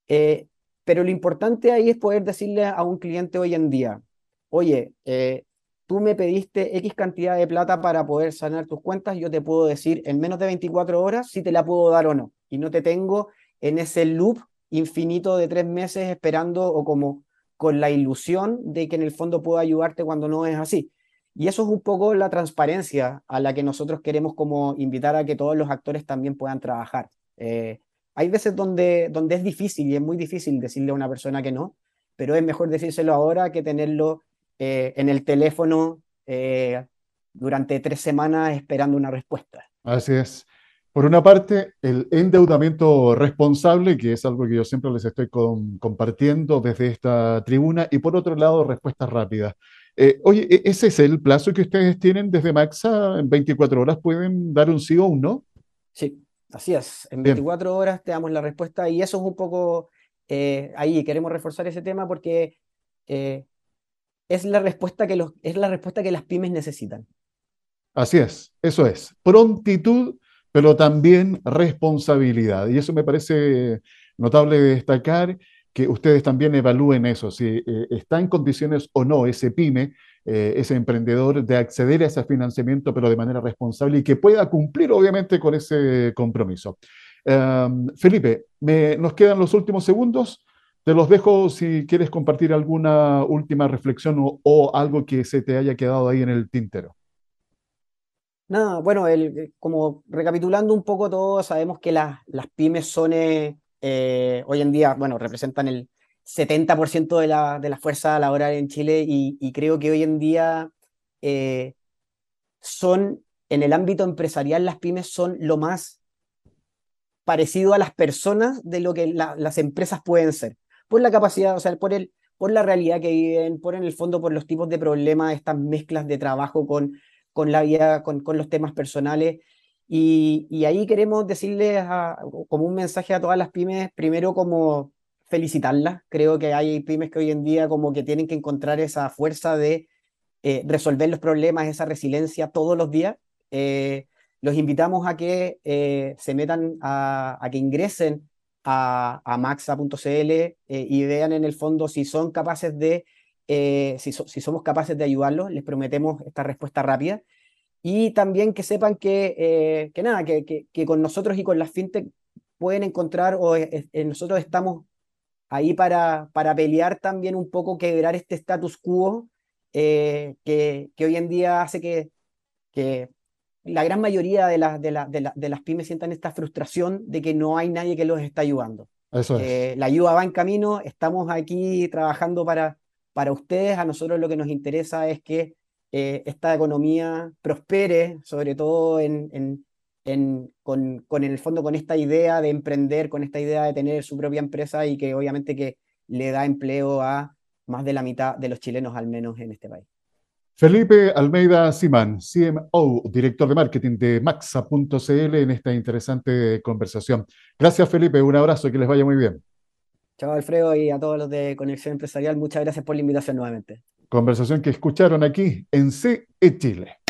[0.07, 0.47] Eh,
[0.83, 4.01] pero lo importante ahí es poder decirle a un cliente hoy en día,
[4.49, 5.43] oye, eh,
[5.85, 9.65] tú me pediste X cantidad de plata para poder sanar tus cuentas, yo te puedo
[9.65, 12.31] decir en menos de 24 horas si te la puedo dar o no.
[12.49, 13.29] Y no te tengo
[13.61, 17.23] en ese loop infinito de tres meses esperando o como
[17.57, 20.91] con la ilusión de que en el fondo puedo ayudarte cuando no es así.
[21.35, 25.25] Y eso es un poco la transparencia a la que nosotros queremos como invitar a
[25.25, 27.09] que todos los actores también puedan trabajar.
[27.37, 27.79] Eh,
[28.15, 31.51] hay veces donde, donde es difícil y es muy difícil decirle a una persona que
[31.51, 31.75] no,
[32.15, 34.21] pero es mejor decírselo ahora que tenerlo
[34.59, 36.85] eh, en el teléfono eh,
[37.33, 39.65] durante tres semanas esperando una respuesta.
[39.83, 40.45] Así es.
[40.91, 46.61] Por una parte, el endeudamiento responsable, que es algo que yo siempre les estoy compartiendo
[46.61, 49.55] desde esta tribuna, y por otro lado, respuestas rápidas.
[49.97, 53.19] Eh, oye, ¿e-, ¿ese es el plazo que ustedes tienen desde Maxa?
[53.19, 55.43] ¿En 24 horas pueden dar un sí o un no?
[55.93, 56.22] Sí,
[56.53, 59.89] Así es, en 24 horas te damos la respuesta y eso es un poco,
[60.27, 62.57] eh, ahí queremos reforzar ese tema porque
[63.07, 63.45] eh,
[64.29, 67.07] es, la respuesta que los, es la respuesta que las pymes necesitan.
[67.95, 70.15] Así es, eso es, prontitud,
[70.51, 72.67] pero también responsabilidad.
[72.67, 73.81] Y eso me parece
[74.17, 75.35] notable destacar
[75.73, 79.93] que ustedes también evalúen eso, si eh, está en condiciones o no ese pyme
[80.25, 84.49] eh, ese emprendedor de acceder a ese financiamiento, pero de manera responsable y que pueda
[84.49, 86.77] cumplir, obviamente, con ese compromiso.
[87.25, 90.45] Em, Felipe, nos quedan los últimos segundos.
[90.83, 95.75] Te los dejo si quieres compartir alguna última reflexión o, algo que se te haya
[95.75, 96.95] quedado ahí en el tintero.
[98.47, 99.05] Nada, bueno,
[99.59, 104.71] como recapitulando un poco todo, sabemos que las, las pymes son eh, eh, hoy en
[104.71, 105.89] día, bueno, representan el,
[106.25, 110.71] 70% de la, de la fuerza laboral en Chile y, creo que hoy en día
[111.21, 111.75] eh,
[112.61, 116.01] son, en el ámbito empresarial, las pymes son lo más
[117.25, 120.57] parecido a las personas de lo que las empresas pueden ser.
[120.87, 123.93] Por la capacidad, o sea, por, el, por la realidad que viven, por en el
[123.93, 126.99] fondo, por los tipos de problemas, estas mezclas de trabajo con,
[127.31, 129.39] con la vida, con, con los temas personales.
[129.87, 131.85] Y, y ahí queremos decirles
[132.47, 134.91] como un mensaje a todas las pymes, primero como
[135.33, 136.03] felicitarlas.
[136.09, 139.57] Creo que hay pymes que hoy en día como que tienen que encontrar esa fuerza
[139.57, 139.87] de
[140.43, 143.15] eh, resolver los problemas, esa resiliencia todos los días.
[143.49, 144.05] Eh,
[144.41, 148.29] los invitamos a que eh, se metan, a, que ingresen
[148.63, 153.03] a, maxa.cl y vean en el fondo si son capaces de,
[153.47, 155.49] si, si, somos capaces de ayudarlos.
[155.49, 157.23] Les prometemos esta respuesta rápida.
[157.81, 161.71] Y también que sepan que, que nada, que, que, que, con nosotros y con las
[161.71, 162.05] fintech
[162.59, 163.55] pueden encontrar, o
[163.93, 164.85] nosotros estamos
[165.53, 169.29] ahí para, para pelear también un poco, quebrar este status quo
[169.71, 172.09] eh, que, que, hoy en día hace que,
[172.71, 173.09] que
[173.63, 177.21] la gran mayoría de, las de, la, de, de, las pymes sientan esta frustración de
[177.21, 178.87] que no hay nadie que los está ayudando.
[179.11, 179.43] Eso es.
[179.43, 182.79] Eh, la ayuda va en camino, estamos aquí trabajando para,
[183.13, 185.53] para ustedes, a nosotros lo que nos interesa es que
[185.91, 189.65] eh, esta economía prospere, sobre todo en, en,
[190.03, 194.03] con, con, en el fondo con esta idea de emprender, con esta idea de tener
[194.03, 195.77] su propia empresa y que obviamente que
[196.07, 197.35] le da empleo a
[197.67, 199.85] más de la mitad de los chilenos al menos en este país.
[200.55, 207.25] Felipe Almeida Simán, CMO, director de marketing de Maxa.cl en esta interesante conversación.
[207.57, 209.41] Gracias Felipe, un abrazo, que les vaya muy bien.
[210.17, 213.81] Chao Alfredo y a todos los de Conexión Empresarial, muchas gracias por la invitación nuevamente.
[214.09, 216.27] Conversación que escucharon aquí en CE
[216.59, 217.02] Chile.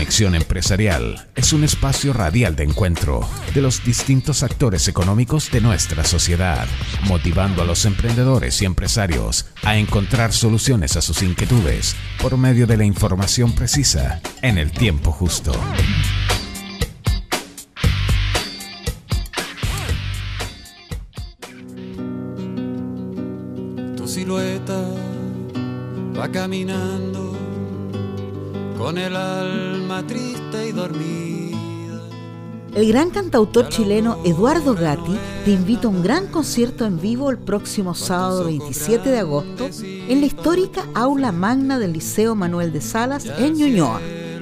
[0.00, 3.20] Conexión Empresarial es un espacio radial de encuentro
[3.54, 6.66] de los distintos actores económicos de nuestra sociedad,
[7.06, 12.78] motivando a los emprendedores y empresarios a encontrar soluciones a sus inquietudes por medio de
[12.78, 15.52] la información precisa en el tiempo justo.
[23.98, 24.82] Tu silueta
[26.18, 27.29] va caminando
[28.80, 32.00] con el alma triste y dormida.
[32.74, 37.36] El gran cantautor chileno Eduardo Gatti te invita a un gran concierto en vivo el
[37.36, 43.26] próximo sábado 27 de agosto en la histórica aula magna del Liceo Manuel de Salas
[43.26, 44.00] en Ñuñoa.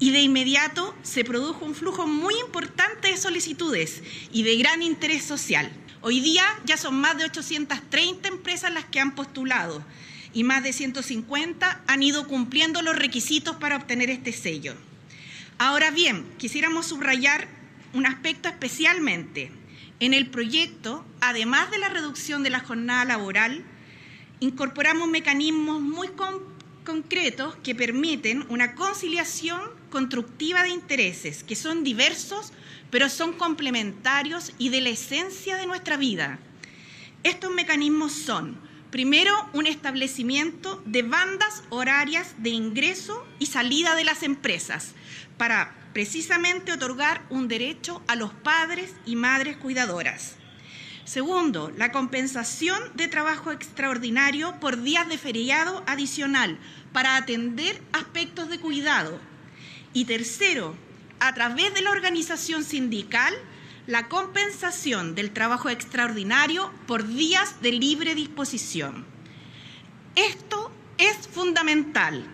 [0.00, 4.02] Y de inmediato se produjo un flujo muy importante de solicitudes
[4.32, 5.70] y de gran interés social.
[6.02, 9.84] Hoy día ya son más de 830 empresas las que han postulado
[10.32, 14.74] y más de 150 han ido cumpliendo los requisitos para obtener este sello.
[15.58, 17.46] Ahora bien, quisiéramos subrayar
[17.92, 19.52] un aspecto especialmente.
[20.00, 23.62] En el proyecto, además de la reducción de la jornada laboral,
[24.40, 26.08] incorporamos mecanismos muy
[26.90, 29.60] concretos que permiten una conciliación
[29.90, 32.52] constructiva de intereses que son diversos
[32.90, 36.40] pero son complementarios y de la esencia de nuestra vida.
[37.22, 38.58] Estos mecanismos son,
[38.90, 44.94] primero, un establecimiento de bandas horarias de ingreso y salida de las empresas
[45.38, 50.40] para precisamente otorgar un derecho a los padres y madres cuidadoras.
[51.10, 56.56] Segundo, la compensación de trabajo extraordinario por días de feriado adicional
[56.92, 59.18] para atender aspectos de cuidado.
[59.92, 60.74] Y tercero,
[61.18, 63.34] a través de la organización sindical
[63.86, 69.04] la compensación del trabajo extraordinario por días de libre disposición.
[70.14, 72.24] Esto es fundamental.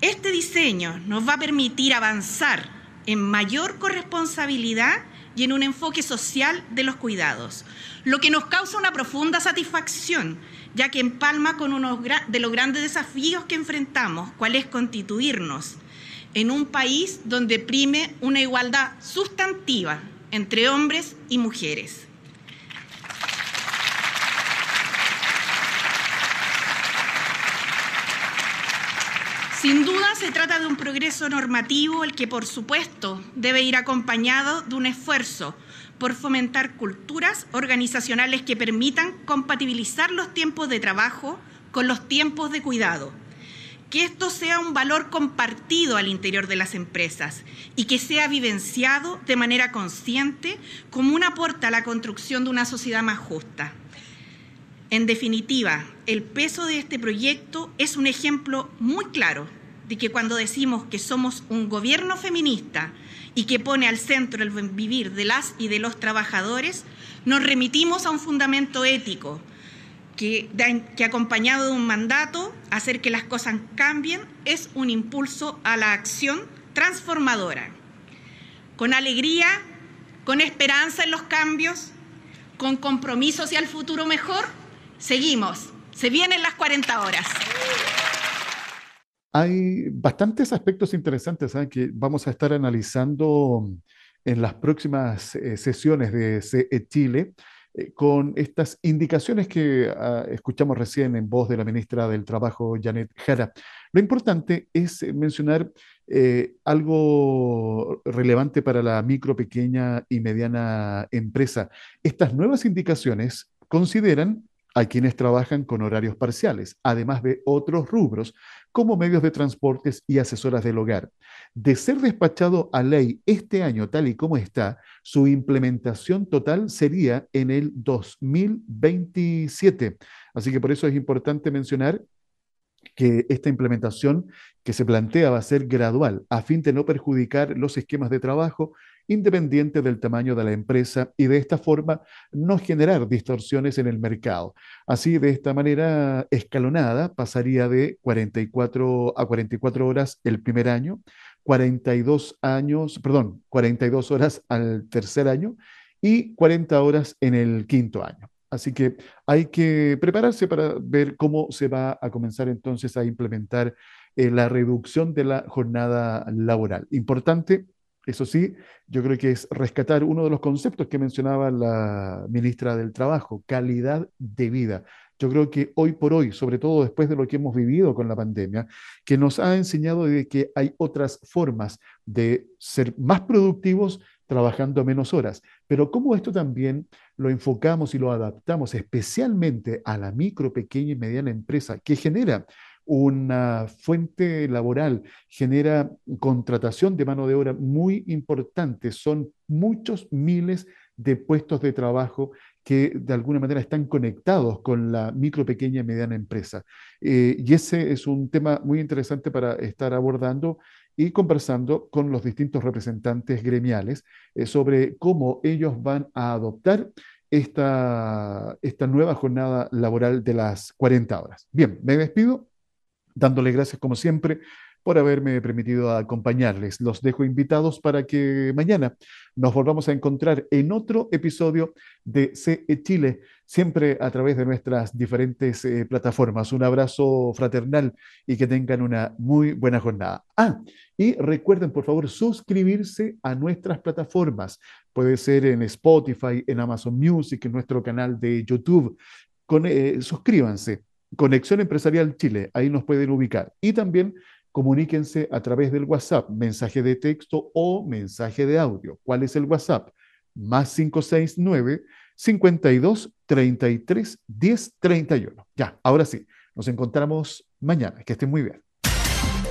[0.00, 2.70] Este diseño nos va a permitir avanzar
[3.06, 5.02] en mayor corresponsabilidad
[5.36, 7.64] y en un enfoque social de los cuidados,
[8.04, 10.38] lo que nos causa una profunda satisfacción,
[10.74, 15.76] ya que empalma con uno de los grandes desafíos que enfrentamos, cuál es constituirnos
[16.34, 20.00] en un país donde prime una igualdad sustantiva
[20.30, 22.09] entre hombres y mujeres.
[29.60, 34.62] Sin duda se trata de un progreso normativo el que por supuesto debe ir acompañado
[34.62, 35.54] de un esfuerzo
[35.98, 41.38] por fomentar culturas organizacionales que permitan compatibilizar los tiempos de trabajo
[41.72, 43.12] con los tiempos de cuidado
[43.90, 47.42] que esto sea un valor compartido al interior de las empresas
[47.76, 50.58] y que sea vivenciado de manera consciente
[50.90, 53.74] como un aporte a la construcción de una sociedad más justa.
[54.90, 59.46] En definitiva, el peso de este proyecto es un ejemplo muy claro
[59.88, 62.92] de que cuando decimos que somos un gobierno feminista
[63.36, 66.84] y que pone al centro el vivir de las y de los trabajadores,
[67.24, 69.40] nos remitimos a un fundamento ético,
[70.16, 70.50] que,
[71.04, 76.42] acompañado de un mandato, hacer que las cosas cambien, es un impulso a la acción
[76.74, 77.70] transformadora.
[78.76, 79.46] Con alegría,
[80.24, 81.92] con esperanza en los cambios,
[82.58, 84.59] con compromiso hacia el futuro mejor,
[85.00, 85.72] seguimos.
[85.90, 87.26] Se vienen las 40 horas.
[89.32, 91.68] Hay bastantes aspectos interesantes ¿eh?
[91.68, 93.68] que vamos a estar analizando
[94.24, 97.32] en las próximas eh, sesiones de CE Chile.
[97.72, 102.76] Eh, con estas indicaciones que ah, escuchamos recién en voz de la ministra del Trabajo,
[102.82, 103.52] Janet Jara.
[103.92, 105.70] Lo importante es mencionar
[106.64, 111.70] algo relevante para la micro, pequeña y mediana empresa.
[112.02, 118.34] Estas nuevas indicaciones consideran a quienes trabajan con horarios parciales, además de otros rubros
[118.72, 121.10] como medios de transportes y asesoras del hogar.
[121.54, 127.26] De ser despachado a ley este año tal y como está, su implementación total sería
[127.32, 129.96] en el 2027.
[130.34, 132.00] Así que por eso es importante mencionar
[132.94, 134.26] que esta implementación
[134.62, 138.20] que se plantea va a ser gradual, a fin de no perjudicar los esquemas de
[138.20, 138.72] trabajo
[139.10, 142.00] independiente del tamaño de la empresa y de esta forma
[142.30, 144.54] no generar distorsiones en el mercado.
[144.86, 151.00] Así, de esta manera escalonada, pasaría de 44 a 44 horas el primer año,
[151.42, 155.56] 42 años, perdón, 42 horas al tercer año
[156.00, 158.30] y 40 horas en el quinto año.
[158.48, 158.96] Así que
[159.26, 163.74] hay que prepararse para ver cómo se va a comenzar entonces a implementar
[164.14, 166.86] eh, la reducción de la jornada laboral.
[166.92, 167.66] Importante
[168.06, 168.54] Eso sí,
[168.86, 173.44] yo creo que es rescatar uno de los conceptos que mencionaba la ministra del Trabajo,
[173.46, 174.84] calidad de vida.
[175.18, 178.08] Yo creo que hoy por hoy, sobre todo después de lo que hemos vivido con
[178.08, 178.66] la pandemia,
[179.04, 185.12] que nos ha enseñado de que hay otras formas de ser más productivos trabajando menos
[185.12, 185.42] horas.
[185.66, 190.96] Pero cómo esto también lo enfocamos y lo adaptamos especialmente a la micro, pequeña y
[190.96, 192.46] mediana empresa que genera
[192.92, 198.90] una fuente laboral, genera contratación de mano de obra muy importante.
[198.90, 200.66] Son muchos miles
[200.96, 202.32] de puestos de trabajo
[202.64, 206.64] que de alguna manera están conectados con la micro, pequeña y mediana empresa.
[207.00, 210.58] Eh, y ese es un tema muy interesante para estar abordando
[210.96, 216.90] y conversando con los distintos representantes gremiales eh, sobre cómo ellos van a adoptar
[217.30, 221.46] esta, esta nueva jornada laboral de las 40 horas.
[221.52, 222.49] Bien, me despido
[223.14, 224.40] dándole gracias como siempre
[224.82, 226.80] por haberme permitido acompañarles.
[226.80, 228.96] Los dejo invitados para que mañana
[229.36, 234.96] nos volvamos a encontrar en otro episodio de CE Chile, siempre a través de nuestras
[234.96, 236.52] diferentes eh, plataformas.
[236.52, 237.94] Un abrazo fraternal
[238.26, 240.24] y que tengan una muy buena jornada.
[240.36, 240.60] Ah,
[240.96, 244.58] y recuerden por favor suscribirse a nuestras plataformas.
[244.92, 248.98] Puede ser en Spotify, en Amazon Music, en nuestro canal de YouTube.
[249.46, 250.84] Con, eh, suscríbanse.
[251.16, 253.52] Conexión Empresarial Chile, ahí nos pueden ubicar.
[253.60, 254.14] Y también
[254.52, 258.98] comuníquense a través del WhatsApp, mensaje de texto o mensaje de audio.
[259.02, 259.90] ¿Cuál es el WhatsApp?
[260.34, 261.82] Más 569
[262.16, 265.46] 52 33 10 31.
[265.56, 268.02] Ya, ahora sí, nos encontramos mañana.
[268.04, 268.62] Que estén muy bien.